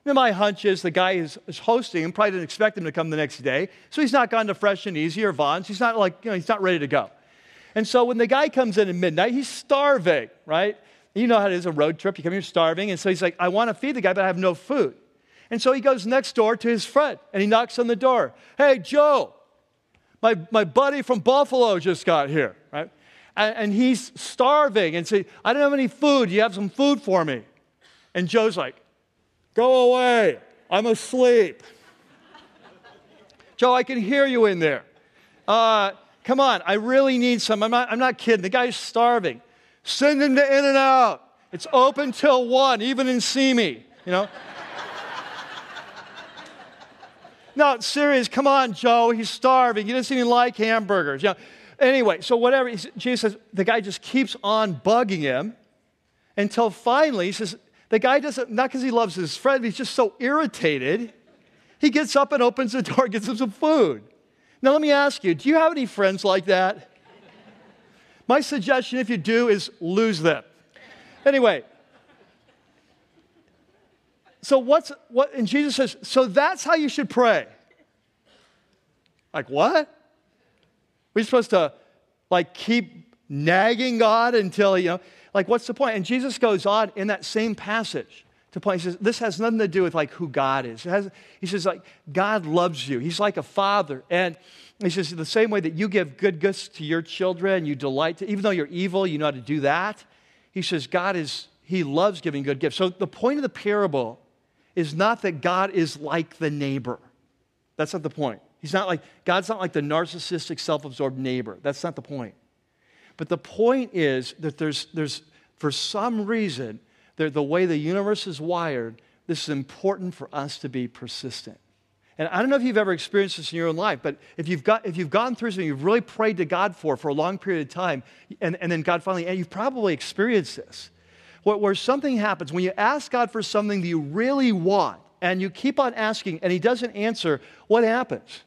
[0.04, 2.92] Now, my hunch is the guy is, is hosting him probably didn't expect him to
[2.92, 5.66] come the next day, so he's not gone to Fresh and Easy or Vons.
[5.66, 7.10] He's not like, you know, he's not ready to go.
[7.74, 10.76] And so when the guy comes in at midnight, he's starving, right?
[11.14, 12.18] You know how it is a road trip.
[12.18, 12.90] You come here starving.
[12.90, 14.94] And so he's like, I want to feed the guy, but I have no food.
[15.50, 18.34] And so he goes next door to his friend and he knocks on the door.
[18.56, 19.34] Hey, Joe,
[20.22, 22.90] my, my buddy from Buffalo just got here, right?
[23.36, 26.30] And, and he's starving and say, I don't have any food.
[26.30, 27.42] You have some food for me?
[28.14, 28.76] And Joe's like,
[29.54, 30.38] Go away.
[30.68, 31.62] I'm asleep.
[33.56, 34.82] Joe, I can hear you in there.
[35.46, 35.92] Uh,
[36.24, 37.62] come on, I really need some.
[37.62, 38.42] I'm not, I'm not kidding.
[38.42, 39.40] The guy's starving.
[39.84, 41.22] Send him to In and Out.
[41.52, 44.26] It's open till 1, even in Simi, you know?
[47.54, 48.26] no, serious.
[48.26, 49.10] Come on, Joe.
[49.10, 49.86] He's starving.
[49.86, 51.22] He doesn't even like hamburgers.
[51.22, 51.34] You know?
[51.78, 52.74] Anyway, so whatever.
[52.96, 55.54] Jesus says, the guy just keeps on bugging him
[56.36, 57.56] until finally he says,
[57.90, 61.12] the guy doesn't, not because he loves his friend, he's just so irritated.
[61.78, 64.02] He gets up and opens the door, gets him some food.
[64.64, 66.88] Now, let me ask you do you have any friends like that?
[68.26, 70.42] My suggestion, if you do, is lose them.
[71.26, 71.64] Anyway,
[74.40, 77.46] so what's what, and Jesus says, so that's how you should pray.
[79.34, 79.94] Like, what?
[81.12, 81.74] We're supposed to,
[82.30, 85.00] like, keep nagging God until, you know,
[85.34, 85.96] like, what's the point?
[85.96, 88.23] And Jesus goes on in that same passage
[88.54, 88.80] to point.
[88.80, 90.84] He says, this has nothing to do with like who God is.
[90.84, 93.00] Has, he says, like, God loves you.
[93.00, 94.04] He's like a father.
[94.08, 94.36] And
[94.78, 98.18] he says, the same way that you give good gifts to your children, you delight
[98.18, 100.04] to, even though you're evil, you know how to do that.
[100.52, 102.76] He says, God is, he loves giving good gifts.
[102.76, 104.20] So the point of the parable
[104.76, 107.00] is not that God is like the neighbor.
[107.76, 108.40] That's not the point.
[108.60, 111.58] He's not like, God's not like the narcissistic, self absorbed neighbor.
[111.60, 112.34] That's not the point.
[113.16, 115.22] But the point is that there's, there's
[115.56, 116.78] for some reason,
[117.16, 121.58] the way the universe is wired, this is important for us to be persistent.
[122.16, 124.46] And I don't know if you've ever experienced this in your own life, but if
[124.46, 127.14] you've, got, if you've gone through something you've really prayed to God for for a
[127.14, 128.04] long period of time,
[128.40, 130.90] and, and then God finally, and you've probably experienced this,
[131.42, 135.40] where, where something happens, when you ask God for something that you really want, and
[135.40, 138.42] you keep on asking, and He doesn't answer, what happens?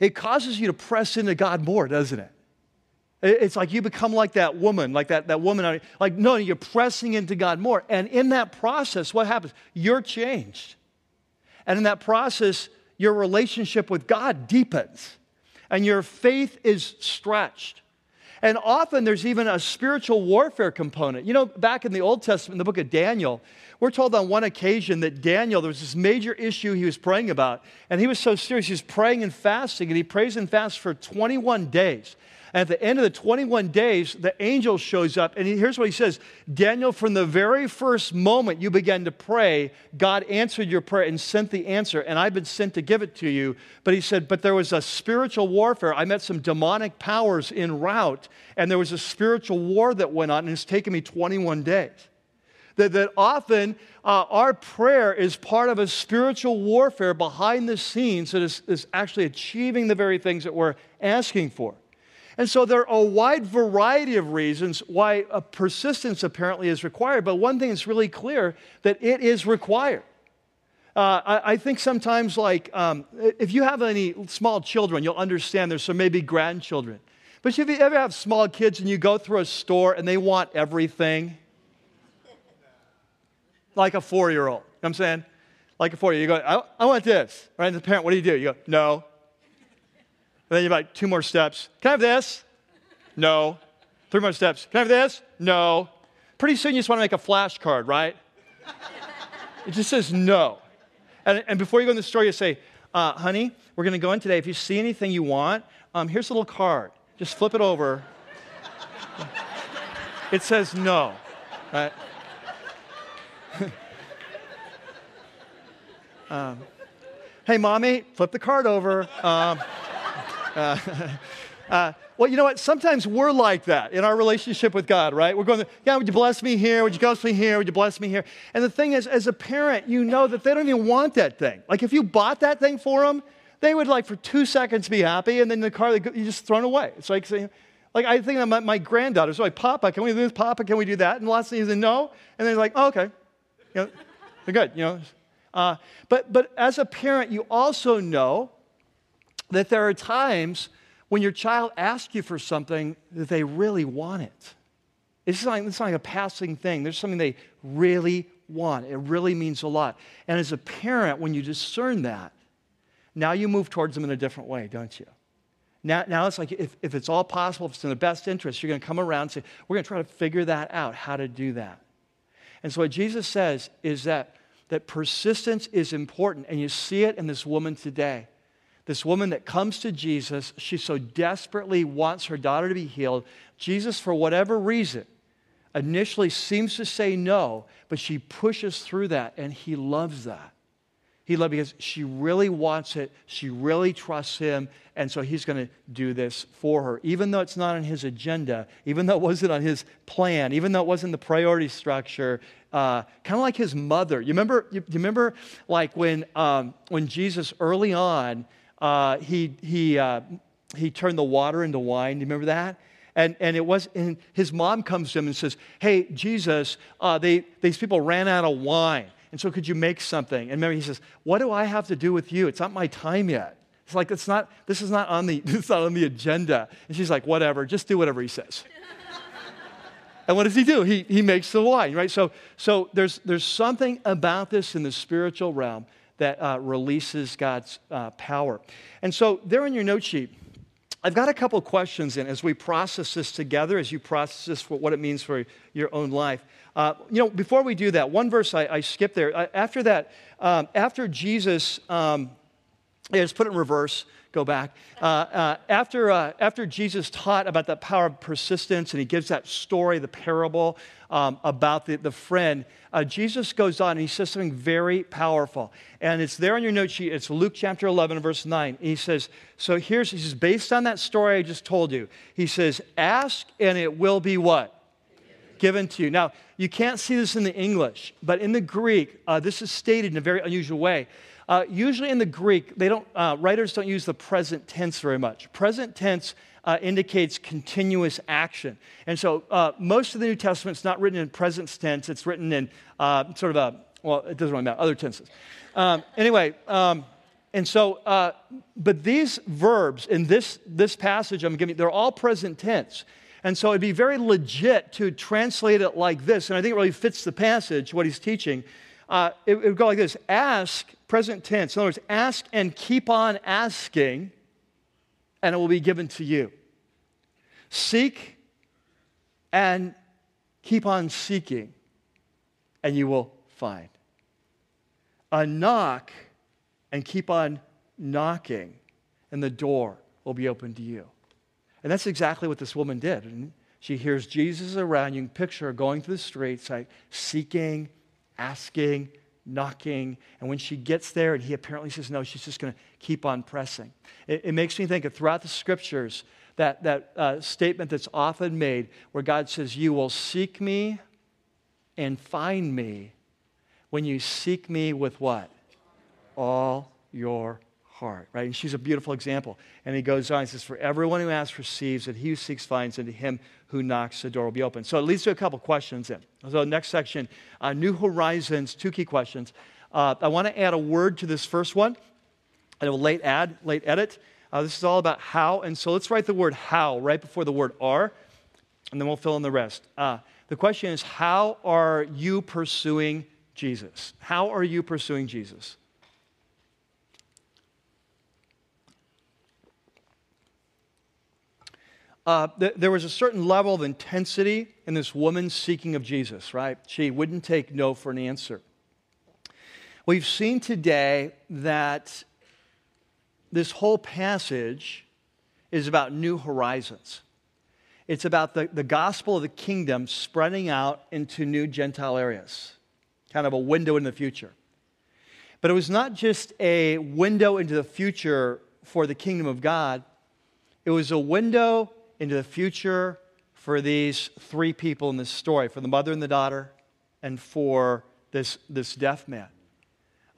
[0.00, 2.31] It causes you to press into God more, doesn't it?
[3.22, 5.80] It's like you become like that woman, like that, that woman.
[6.00, 7.84] Like, no, you're pressing into God more.
[7.88, 9.54] And in that process, what happens?
[9.74, 10.74] You're changed.
[11.64, 15.16] And in that process, your relationship with God deepens
[15.70, 17.80] and your faith is stretched.
[18.42, 21.24] And often there's even a spiritual warfare component.
[21.24, 23.40] You know, back in the Old Testament, in the book of Daniel,
[23.78, 27.30] we're told on one occasion that Daniel, there was this major issue he was praying
[27.30, 27.62] about.
[27.88, 30.76] And he was so serious, he was praying and fasting, and he prays and fasts
[30.76, 32.16] for 21 days.
[32.54, 35.92] At the end of the 21 days, the angel shows up, and here's what he
[35.92, 36.20] says
[36.52, 41.18] Daniel, from the very first moment you began to pray, God answered your prayer and
[41.18, 43.56] sent the answer, and I've been sent to give it to you.
[43.84, 45.94] But he said, But there was a spiritual warfare.
[45.94, 50.30] I met some demonic powers en route, and there was a spiritual war that went
[50.30, 51.90] on, and it's taken me 21 days.
[52.76, 58.32] That, that often uh, our prayer is part of a spiritual warfare behind the scenes
[58.32, 61.74] that is, is actually achieving the very things that we're asking for.
[62.42, 67.24] And so there are a wide variety of reasons why a persistence apparently is required,
[67.24, 70.02] but one thing is really clear that it is required.
[70.96, 73.04] Uh, I, I, think sometimes, like, um,
[73.38, 76.98] if you have any small children, you'll understand there's some maybe grandchildren.
[77.42, 80.16] But if you ever have small kids and you go through a store and they
[80.16, 81.38] want everything,
[83.76, 85.24] like a four year old, you know I'm saying?
[85.78, 87.48] Like a four year old, you go, I, I want this.
[87.56, 87.68] Right?
[87.68, 88.34] And the parent, what do you do?
[88.34, 89.04] You go, no.
[90.52, 91.70] And then you like two more steps.
[91.80, 92.44] Can I have this?
[93.16, 93.56] No.
[94.10, 94.68] Three more steps.
[94.70, 95.22] Can I have this?
[95.38, 95.88] No.
[96.36, 98.14] Pretty soon you just want to make a flashcard, right?
[99.66, 100.58] it just says no.
[101.24, 102.58] And, and before you go in the store, you say,
[102.92, 104.36] uh, honey, we're going to go in today.
[104.36, 106.90] If you see anything you want, um, here's a little card.
[107.16, 108.02] Just flip it over.
[110.32, 111.14] it says no.
[111.72, 111.92] Right?
[116.28, 116.58] um,
[117.46, 119.08] hey, mommy, flip the card over.
[119.22, 119.58] Um,
[120.56, 120.78] uh,
[121.70, 122.58] uh, well, you know what?
[122.58, 125.36] Sometimes we're like that in our relationship with God, right?
[125.36, 126.82] We're going, yeah, would you bless me here?
[126.82, 127.58] Would you bless me here?
[127.58, 128.24] Would you bless me here?
[128.54, 131.38] And the thing is, as a parent, you know that they don't even want that
[131.38, 131.62] thing.
[131.68, 133.22] Like if you bought that thing for them,
[133.60, 136.64] they would like for two seconds be happy, and then the car, you just thrown
[136.64, 136.92] away.
[136.98, 137.48] It's like saying,
[137.94, 140.32] like I think my, my granddaughters like, Papa, can we do this?
[140.32, 141.18] Papa, can we do that?
[141.18, 143.10] And the last thing is no, and they're like, oh, okay,
[143.74, 143.88] you know,
[144.44, 145.00] they're good, you know.
[145.54, 145.76] Uh,
[146.08, 148.50] but but as a parent, you also know
[149.52, 150.68] that there are times
[151.08, 154.54] when your child asks you for something that they really want it.
[155.26, 156.82] It's not, it's not like a passing thing.
[156.82, 158.86] There's something they really want.
[158.86, 159.98] It really means a lot.
[160.26, 162.32] And as a parent, when you discern that,
[163.14, 165.06] now you move towards them in a different way, don't you?
[165.84, 168.62] Now, now it's like if, if it's all possible, if it's in the best interest,
[168.62, 170.94] you're going to come around and say, we're going to try to figure that out,
[170.94, 171.80] how to do that.
[172.62, 174.36] And so what Jesus says is that,
[174.68, 176.46] that persistence is important.
[176.48, 178.28] And you see it in this woman today.
[178.84, 183.24] This woman that comes to Jesus, she so desperately wants her daughter to be healed.
[183.56, 185.06] Jesus, for whatever reason,
[185.74, 190.52] initially seems to say no, but she pushes through that, and he loves that.
[191.24, 195.66] He loves because she really wants it, she really trusts him, and so he's going
[195.66, 197.00] to do this for her.
[197.04, 200.72] Even though it's not on his agenda, even though it wasn't on his plan, even
[200.72, 202.40] though it wasn't the priority structure,
[202.72, 204.20] uh, kind of like his mother.
[204.20, 205.34] You remember, you, you remember
[205.68, 208.44] like when, um, when Jesus early on,
[208.82, 210.20] uh, he, he, uh,
[210.76, 212.16] he turned the water into wine.
[212.16, 212.80] Do you remember that?
[213.14, 217.16] And, and it was, and his mom comes to him and says, Hey, Jesus, uh,
[217.18, 219.06] they, these people ran out of wine.
[219.30, 220.42] And so could you make something?
[220.42, 222.48] And remember, he says, What do I have to do with you?
[222.48, 223.56] It's not my time yet.
[223.86, 226.68] It's like, it's not, this is not on the, it's not on the agenda.
[226.88, 228.64] And she's like, Whatever, just do whatever he says.
[230.26, 230.82] and what does he do?
[230.82, 232.10] He, he makes the wine, right?
[232.10, 235.86] So, so there's, there's something about this in the spiritual realm
[236.18, 238.60] that uh, releases God's uh, power.
[239.02, 240.30] And so, there in your note sheet,
[241.04, 244.62] I've got a couple questions in as we process this together, as you process this
[244.62, 246.44] for what it means for your own life.
[246.76, 249.36] Uh, you know, before we do that, one verse I, I skipped there.
[249.36, 252.30] Uh, after that, um, after Jesus, um,
[253.12, 254.74] yeah, just put it in reverse go back.
[255.00, 259.28] Uh, uh, after, uh, after Jesus taught about the power of persistence and he gives
[259.28, 260.78] that story, the parable
[261.10, 265.70] um, about the, the friend, uh, Jesus goes on and he says something very powerful.
[266.00, 267.12] And it's there on your note sheet.
[267.12, 268.78] It's Luke chapter 11, verse 9.
[268.80, 272.46] he says, So here's, he says, based on that story I just told you, he
[272.46, 274.78] says, Ask and it will be what?
[275.58, 276.10] Given to you.
[276.10, 279.70] Now, you can't see this in the English, but in the Greek, uh, this is
[279.70, 281.06] stated in a very unusual way.
[281.52, 285.18] Uh, usually in the Greek, they don't, uh, writers don't use the present tense very
[285.18, 285.52] much.
[285.52, 286.34] Present tense
[286.64, 288.78] uh, indicates continuous action.
[289.06, 292.24] And so uh, most of the New Testament is not written in present tense, it's
[292.24, 295.28] written in uh, sort of a, well, it doesn't really matter, other tenses.
[295.76, 297.04] Um, anyway, um,
[297.52, 298.32] and so, uh,
[298.74, 303.04] but these verbs in this, this passage I'm giving, they're all present tense.
[303.44, 306.48] And so it'd be very legit to translate it like this.
[306.48, 308.64] And I think it really fits the passage, what he's teaching.
[309.12, 311.76] Uh, it, it would go like this Ask, present tense.
[311.76, 314.32] In other words, ask and keep on asking,
[315.42, 316.50] and it will be given to you.
[317.68, 318.36] Seek
[319.52, 319.94] and
[320.62, 321.74] keep on seeking,
[322.82, 323.90] and you will find.
[325.30, 326.10] A knock
[326.90, 327.60] and keep on
[327.98, 328.74] knocking,
[329.30, 331.04] and the door will be open to you.
[331.82, 333.24] And that's exactly what this woman did.
[333.24, 335.12] And she hears Jesus around.
[335.12, 337.90] You can picture her going through the streets, like seeking,
[338.42, 339.08] asking,
[339.46, 340.16] knocking.
[340.40, 343.24] And when she gets there and he apparently says no, she's just going to keep
[343.24, 343.92] on pressing.
[344.26, 346.24] It, it, makes me think of throughout the scriptures
[346.56, 351.00] that, that uh, statement that's often made where God says, You will seek me
[351.96, 353.12] and find me
[353.90, 355.50] when you seek me with what?
[356.36, 357.60] All your
[358.02, 358.46] heart, right?
[358.46, 359.58] And she's a beautiful example.
[359.84, 362.66] And he goes on, he says, For everyone who asks receives, and he who seeks
[362.66, 363.38] finds, and to him
[363.68, 364.82] who knocks, the door will be open.
[364.82, 366.20] So it leads to a couple questions then.
[366.50, 367.28] So next section,
[367.60, 369.52] uh, New Horizons, two key questions.
[369.92, 371.96] Uh, I want to add a word to this first one.
[372.80, 374.18] Have a late add, late edit.
[374.52, 375.60] Uh, this is all about how.
[375.60, 378.12] And so let's write the word how right before the word are,
[378.90, 379.86] and then we'll fill in the rest.
[379.96, 383.24] Uh, the question is how are you pursuing
[383.54, 384.12] Jesus?
[384.18, 385.76] How are you pursuing Jesus?
[392.24, 396.54] Uh, th- there was a certain level of intensity in this woman seeking of Jesus,
[396.54, 396.78] right?
[396.86, 398.60] She wouldn't take no for an answer.
[400.06, 402.22] We've seen today that
[403.50, 405.06] this whole passage
[405.72, 407.22] is about new horizons.
[408.06, 412.72] It's about the, the gospel of the kingdom spreading out into new Gentile areas,
[413.32, 414.52] kind of a window in the future.
[415.60, 420.02] But it was not just a window into the future for the kingdom of God,
[420.84, 421.90] it was a window
[422.22, 423.18] into the future
[423.52, 426.72] for these three people in this story for the mother and the daughter,
[427.20, 429.48] and for this, this deaf man.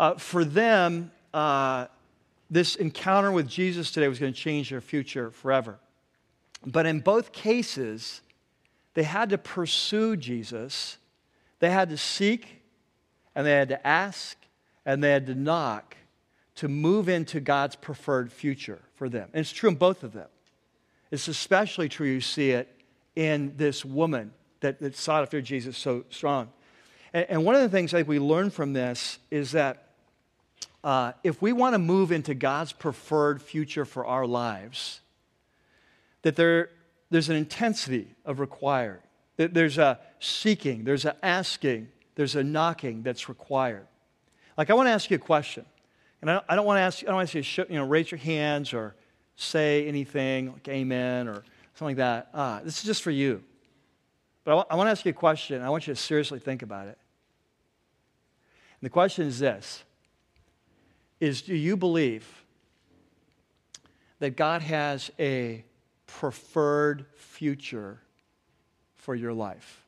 [0.01, 1.87] Uh, for them, uh,
[2.51, 5.79] this encounter with Jesus today was going to change their future forever.
[6.65, 8.23] But in both cases,
[8.95, 10.97] they had to pursue Jesus,
[11.59, 12.63] they had to seek,
[13.35, 14.39] and they had to ask,
[14.87, 15.97] and they had to knock
[16.57, 19.29] to move into God's preferred future for them.
[19.35, 20.29] And it's true in both of them.
[21.15, 22.69] It's especially true, you see it
[23.15, 26.49] in this woman that, that sought after Jesus so strong.
[27.13, 29.91] And, and one of the things I think we learn from this is that
[30.83, 35.03] uh, if we want to move into God's preferred future for our lives,
[36.23, 36.71] that there,
[37.11, 39.01] there's an intensity of required.
[39.37, 43.87] That there's a seeking, there's a asking, there's a knocking that's required.
[44.59, 45.65] Like I want to ask you a question,
[46.21, 47.05] and I don't, I don't want to ask.
[47.05, 48.97] I don't want to say you know raise your hands or
[49.37, 52.29] say anything like amen or something like that.
[52.35, 53.43] Ah, this is just for you.
[54.45, 55.63] But I, w- I want to ask you a question.
[55.63, 56.99] I want you to seriously think about it.
[58.81, 59.85] And the question is this
[61.21, 62.45] is do you believe
[64.19, 65.65] that God has a
[66.07, 68.01] preferred future
[68.97, 69.83] for your life?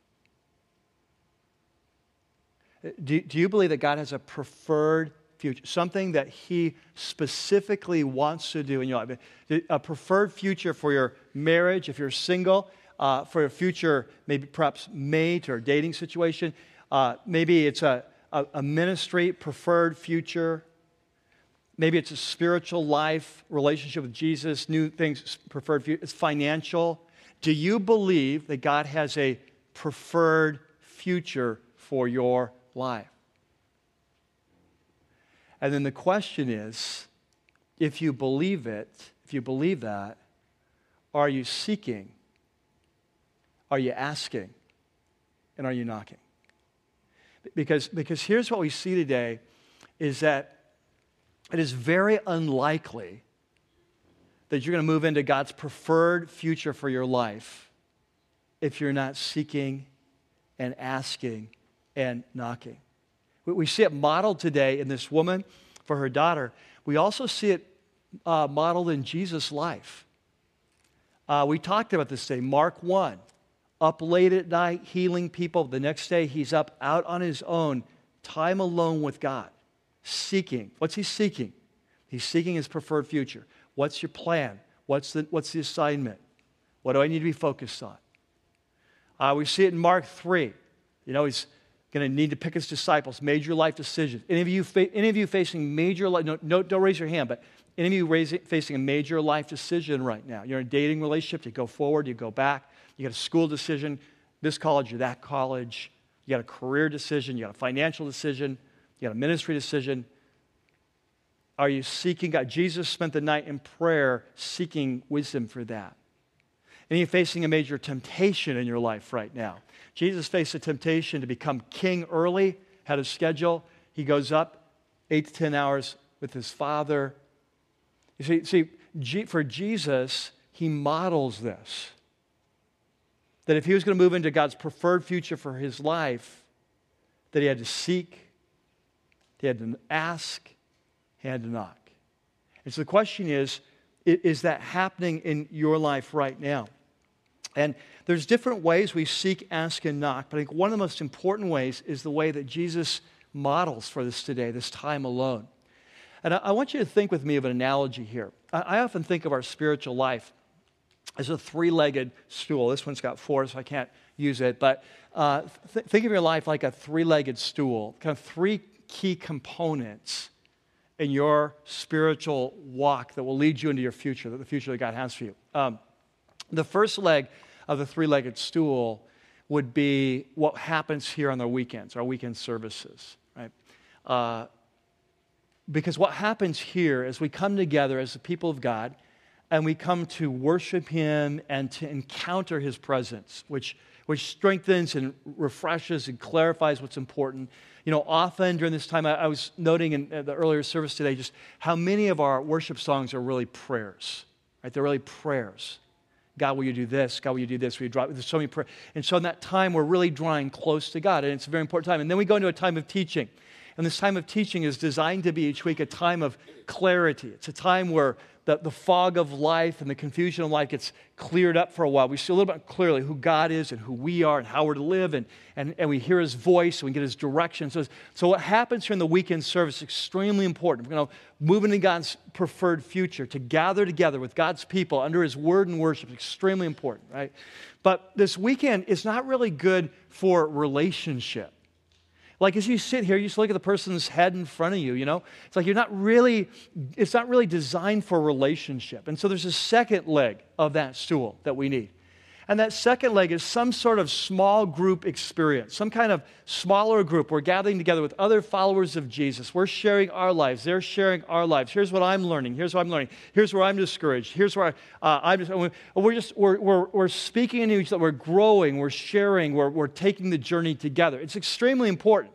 [3.02, 8.52] Do, do you believe that God has a preferred future, something that He specifically wants
[8.52, 9.18] to do in your life?
[9.70, 14.88] A preferred future for your marriage, if you're single, uh, for your future, maybe perhaps
[14.92, 16.54] mate or dating situation.
[16.90, 20.64] Uh, maybe it's a, a, a ministry preferred future
[21.78, 26.02] Maybe it's a spiritual life, relationship with Jesus, new things preferred future.
[26.02, 27.02] It's financial.
[27.42, 29.38] Do you believe that God has a
[29.74, 33.10] preferred future for your life?
[35.66, 37.08] And then the question is
[37.76, 40.16] if you believe it, if you believe that,
[41.12, 42.12] are you seeking?
[43.68, 44.50] Are you asking?
[45.58, 46.18] And are you knocking?
[47.56, 49.40] Because, because here's what we see today
[49.98, 50.56] is that
[51.52, 53.24] it is very unlikely
[54.50, 57.72] that you're going to move into God's preferred future for your life
[58.60, 59.86] if you're not seeking
[60.60, 61.48] and asking
[61.96, 62.76] and knocking.
[63.46, 65.44] We see it modeled today in this woman
[65.84, 66.52] for her daughter.
[66.84, 67.66] We also see it
[68.24, 70.04] uh, modeled in Jesus' life.
[71.28, 72.40] Uh, we talked about this today.
[72.40, 73.18] Mark 1,
[73.80, 75.64] up late at night, healing people.
[75.64, 77.84] The next day, he's up out on his own,
[78.22, 79.50] time alone with God
[80.06, 80.70] seeking.
[80.78, 81.52] What's he seeking?
[82.06, 83.44] He's seeking his preferred future.
[83.74, 84.60] What's your plan?
[84.86, 86.18] What's the, what's the assignment?
[86.82, 87.96] What do I need to be focused on?
[89.18, 90.52] Uh, we see it in Mark 3.
[91.06, 91.46] You know, he's
[91.92, 94.22] going to need to pick his disciples, major life decisions.
[94.28, 97.08] Any of you, fa- any of you facing major life, no, no, don't raise your
[97.08, 97.42] hand, but
[97.78, 100.42] any of you raising, facing a major life decision right now?
[100.42, 103.46] You're in a dating relationship, you go forward, you go back, you got a school
[103.46, 103.98] decision,
[104.42, 105.92] this college or that college,
[106.24, 108.58] you got a career decision, you got a financial decision,
[108.98, 110.04] you got a ministry decision.
[111.58, 112.48] Are you seeking God?
[112.48, 115.96] Jesus spent the night in prayer seeking wisdom for that.
[116.88, 119.58] And you're facing a major temptation in your life right now.
[119.94, 123.64] Jesus faced a temptation to become king early, had a schedule.
[123.92, 124.70] He goes up
[125.10, 127.14] eight to 10 hours with his father.
[128.18, 131.90] You see, see for Jesus, he models this.
[133.46, 136.44] That if he was going to move into God's preferred future for his life,
[137.32, 138.18] that he had to seek,
[139.38, 140.48] he had to ask,
[141.18, 141.90] he had to knock.
[142.64, 143.60] And so the question is
[144.04, 146.66] is that happening in your life right now?
[147.56, 150.76] And there's different ways we seek, ask, and knock, but I think one of the
[150.76, 153.00] most important ways is the way that Jesus
[153.32, 155.48] models for this today, this time alone.
[156.22, 158.30] And I, I want you to think with me of an analogy here.
[158.52, 160.32] I, I often think of our spiritual life
[161.18, 162.68] as a three legged stool.
[162.68, 164.60] This one's got four, so I can't use it.
[164.60, 164.84] But
[165.14, 165.42] uh,
[165.72, 170.30] th- think of your life like a three legged stool, kind of three key components
[170.98, 174.78] in your spiritual walk that will lead you into your future, that the future that
[174.78, 175.34] God has for you.
[175.54, 175.78] Um,
[176.50, 177.26] the first leg
[177.68, 179.06] of the three legged stool
[179.48, 183.50] would be what happens here on the weekends, our weekend services, right?
[184.04, 184.46] Uh,
[185.70, 188.94] because what happens here is we come together as the people of God
[189.50, 195.14] and we come to worship Him and to encounter His presence, which, which strengthens and
[195.36, 197.50] refreshes and clarifies what's important.
[197.84, 201.14] You know, often during this time, I, I was noting in the earlier service today
[201.14, 204.24] just how many of our worship songs are really prayers,
[204.62, 204.72] right?
[204.72, 205.78] They're really prayers.
[206.38, 207.18] God, will you do this?
[207.18, 207.78] God, will you do this?
[207.78, 208.06] Will you draw?
[208.06, 208.68] There's so many prayers.
[208.94, 211.62] And so in that time, we're really drawing close to God, and it's a very
[211.62, 212.00] important time.
[212.00, 213.28] And then we go into a time of teaching.
[213.76, 217.28] And this time of teaching is designed to be each week a time of clarity.
[217.28, 218.16] It's a time where
[218.46, 221.90] the, the fog of life and the confusion of life gets cleared up for a
[221.90, 222.08] while.
[222.08, 224.64] We see a little bit clearly who God is and who we are and how
[224.64, 227.70] we're to live, and, and, and we hear his voice and we get his direction.
[227.70, 230.88] So, so what happens here in the weekend service is extremely important.
[230.88, 233.26] We're going to move into God's preferred future.
[233.26, 237.32] To gather together with God's people under his word and worship is extremely important, right?
[237.82, 241.52] But this weekend is not really good for relationship.
[242.38, 244.80] Like as you sit here, you just look at the person's head in front of
[244.80, 245.22] you, you know?
[245.46, 246.50] It's like you're not really,
[246.96, 249.08] it's not really designed for relationship.
[249.08, 251.90] And so there's a second leg of that stool that we need.
[252.48, 257.02] And that second leg is some sort of small group experience, some kind of smaller
[257.02, 257.32] group.
[257.32, 259.52] We're gathering together with other followers of Jesus.
[259.52, 260.62] We're sharing our lives.
[260.62, 261.72] They're sharing our lives.
[261.72, 262.54] Here's what I'm learning.
[262.54, 263.08] Here's what I'm learning.
[263.32, 264.32] Here's where I'm discouraged.
[264.32, 264.68] Here's where I,
[265.02, 268.00] uh, I'm just, we're just, we're, we're, we're speaking into each other.
[268.00, 268.78] We're growing.
[268.78, 269.54] We're sharing.
[269.54, 271.18] We're, we're taking the journey together.
[271.18, 272.32] It's extremely important.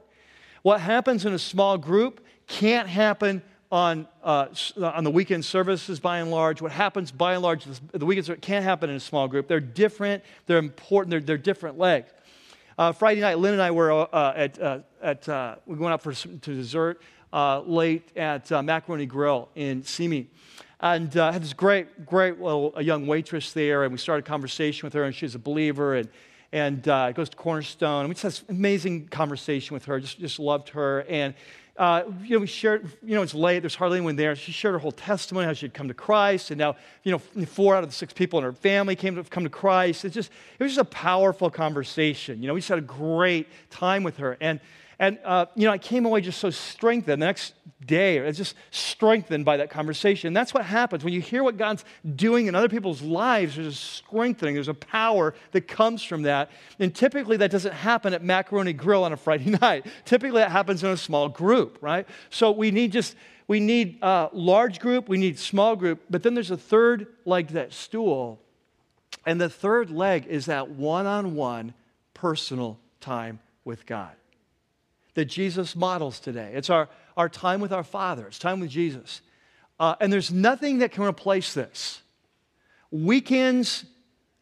[0.62, 4.48] What happens in a small group can't happen on, uh,
[4.82, 6.62] on the weekend services by and large.
[6.62, 9.48] What happens by and large, the weekends can't happen in a small group.
[9.48, 12.12] They're different, they're important, they're, they're different legs.
[12.78, 16.02] Uh, Friday night, Lynn and I were uh, at, uh, at uh, we went out
[16.02, 17.02] for some, to dessert
[17.32, 20.28] uh, late at Macaroni Grill in Simi.
[20.80, 24.86] And had this great, great little a young waitress there, and we started a conversation
[24.86, 26.10] with her, and she's a believer, and
[26.52, 28.08] and uh, goes to Cornerstone.
[28.08, 31.06] We just had an amazing conversation with her, just, just loved her.
[31.08, 31.34] And
[31.78, 34.36] uh, you know, we shared, you know, it's late, there's hardly anyone there.
[34.36, 37.46] She shared her whole testimony, how she had come to Christ, and now, you know,
[37.46, 40.06] four out of the six people in her family came to come to Christ.
[40.06, 42.42] It's just, it was just a powerful conversation.
[42.42, 44.38] You know, we just had a great time with her.
[44.42, 44.60] And
[45.02, 47.24] and, uh, you know, I came away just so strengthened.
[47.24, 47.56] The next
[47.88, 50.32] day, I was just strengthened by that conversation.
[50.32, 51.04] That's what happens.
[51.04, 51.84] When you hear what God's
[52.16, 56.52] doing in other people's lives, there's a strengthening, there's a power that comes from that.
[56.78, 59.88] And typically, that doesn't happen at Macaroni Grill on a Friday night.
[60.06, 62.08] Typically, that happens in a small group, right?
[62.30, 63.16] So we need just,
[63.48, 67.48] we need a large group, we need small group, but then there's a third leg
[67.48, 68.40] to that stool.
[69.26, 71.74] And the third leg is that one on one
[72.14, 74.12] personal time with God
[75.14, 76.52] that Jesus models today.
[76.54, 79.22] It's our, our time with our Father, it's time with Jesus.
[79.80, 82.02] Uh, and there's nothing that can replace this.
[82.92, 83.86] Weekends,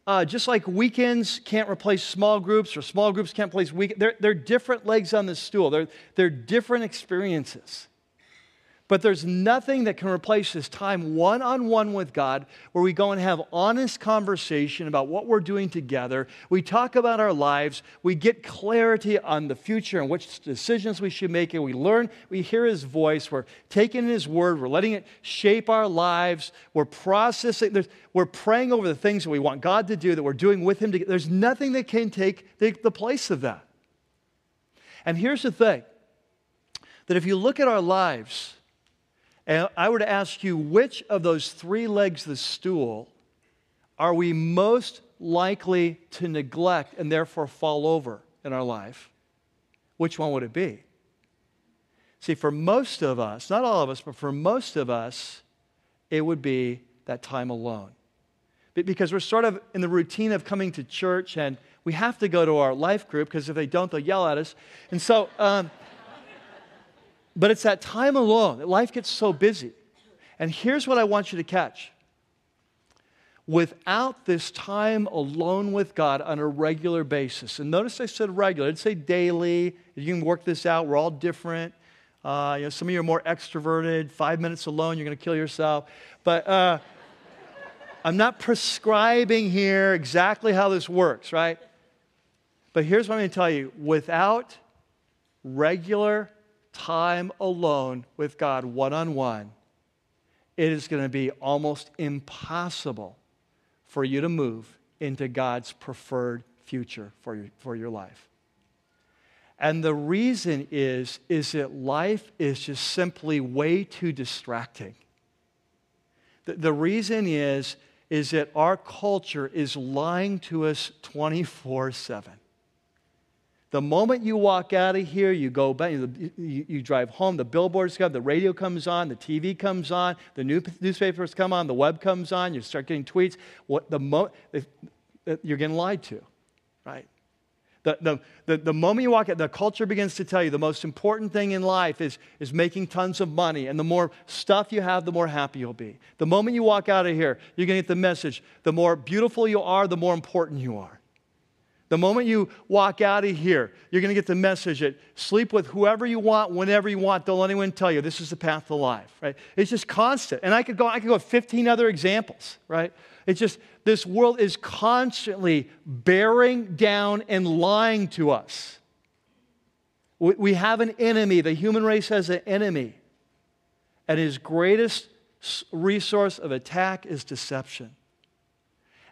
[0.06, 4.14] uh, just like weekends can't replace small groups or small groups can't replace weekends, they're,
[4.20, 7.88] they're different legs on the stool, they're, they're different experiences.
[8.90, 12.92] But there's nothing that can replace this time one on one with God where we
[12.92, 16.26] go and have honest conversation about what we're doing together.
[16.48, 17.84] We talk about our lives.
[18.02, 21.54] We get clarity on the future and which decisions we should make.
[21.54, 23.30] And we learn, we hear His voice.
[23.30, 24.60] We're taking His word.
[24.60, 26.50] We're letting it shape our lives.
[26.74, 30.32] We're processing, we're praying over the things that we want God to do, that we're
[30.32, 30.90] doing with Him.
[30.90, 33.64] There's nothing that can take the, the place of that.
[35.04, 35.84] And here's the thing
[37.06, 38.56] that if you look at our lives,
[39.50, 43.08] and I were to ask you, which of those three legs of the stool
[43.98, 49.10] are we most likely to neglect and therefore fall over in our life?
[49.96, 50.84] Which one would it be?
[52.20, 55.42] See, for most of us, not all of us, but for most of us,
[56.10, 57.90] it would be that time alone.
[58.74, 62.28] Because we're sort of in the routine of coming to church and we have to
[62.28, 64.54] go to our life group because if they don't, they'll yell at us.
[64.92, 65.72] And so, um,
[67.36, 69.72] but it's that time alone that life gets so busy.
[70.38, 71.92] And here's what I want you to catch
[73.46, 78.68] without this time alone with God on a regular basis, and notice I said regular,
[78.68, 79.76] I'd say daily.
[79.96, 81.74] You can work this out, we're all different.
[82.24, 84.12] Uh, you know, some of you are more extroverted.
[84.12, 85.90] Five minutes alone, you're going to kill yourself.
[86.22, 86.78] But uh,
[88.04, 91.58] I'm not prescribing here exactly how this works, right?
[92.72, 94.56] But here's what I'm going to tell you without
[95.42, 96.30] regular
[96.72, 99.52] time alone with God one on one,
[100.56, 103.16] it is going to be almost impossible
[103.86, 108.28] for you to move into God's preferred future for your, for your life.
[109.58, 114.94] And the reason is, is that life is just simply way too distracting.
[116.46, 117.76] The, the reason is,
[118.08, 122.32] is that our culture is lying to us 24 7.
[123.70, 127.44] The moment you walk out of here, you go back, you, you, drive home, the
[127.44, 131.68] billboards come, the radio comes on, the TV comes on, the new, newspapers come on,
[131.68, 133.36] the web comes on, you start getting tweets.
[133.66, 136.20] What the mo- uh, you're getting lied to,
[136.84, 137.06] right?
[137.82, 140.58] The, the, the, the, moment you walk out, the culture begins to tell you the
[140.58, 143.68] most important thing in life is, is making tons of money.
[143.68, 145.98] And the more stuff you have, the more happy you'll be.
[146.18, 148.96] The moment you walk out of here, you're going to get the message the more
[148.96, 150.99] beautiful you are, the more important you are.
[151.90, 155.52] The moment you walk out of here, you're going to get the message that sleep
[155.52, 157.26] with whoever you want, whenever you want.
[157.26, 159.34] Don't let anyone tell you this is the path to life, right?
[159.56, 160.42] It's just constant.
[160.44, 162.92] And I could go, I could go 15 other examples, right?
[163.26, 168.78] It's just this world is constantly bearing down and lying to us.
[170.20, 171.40] We have an enemy.
[171.40, 172.94] The human race has an enemy.
[174.06, 175.08] And his greatest
[175.72, 177.96] resource of attack is deception.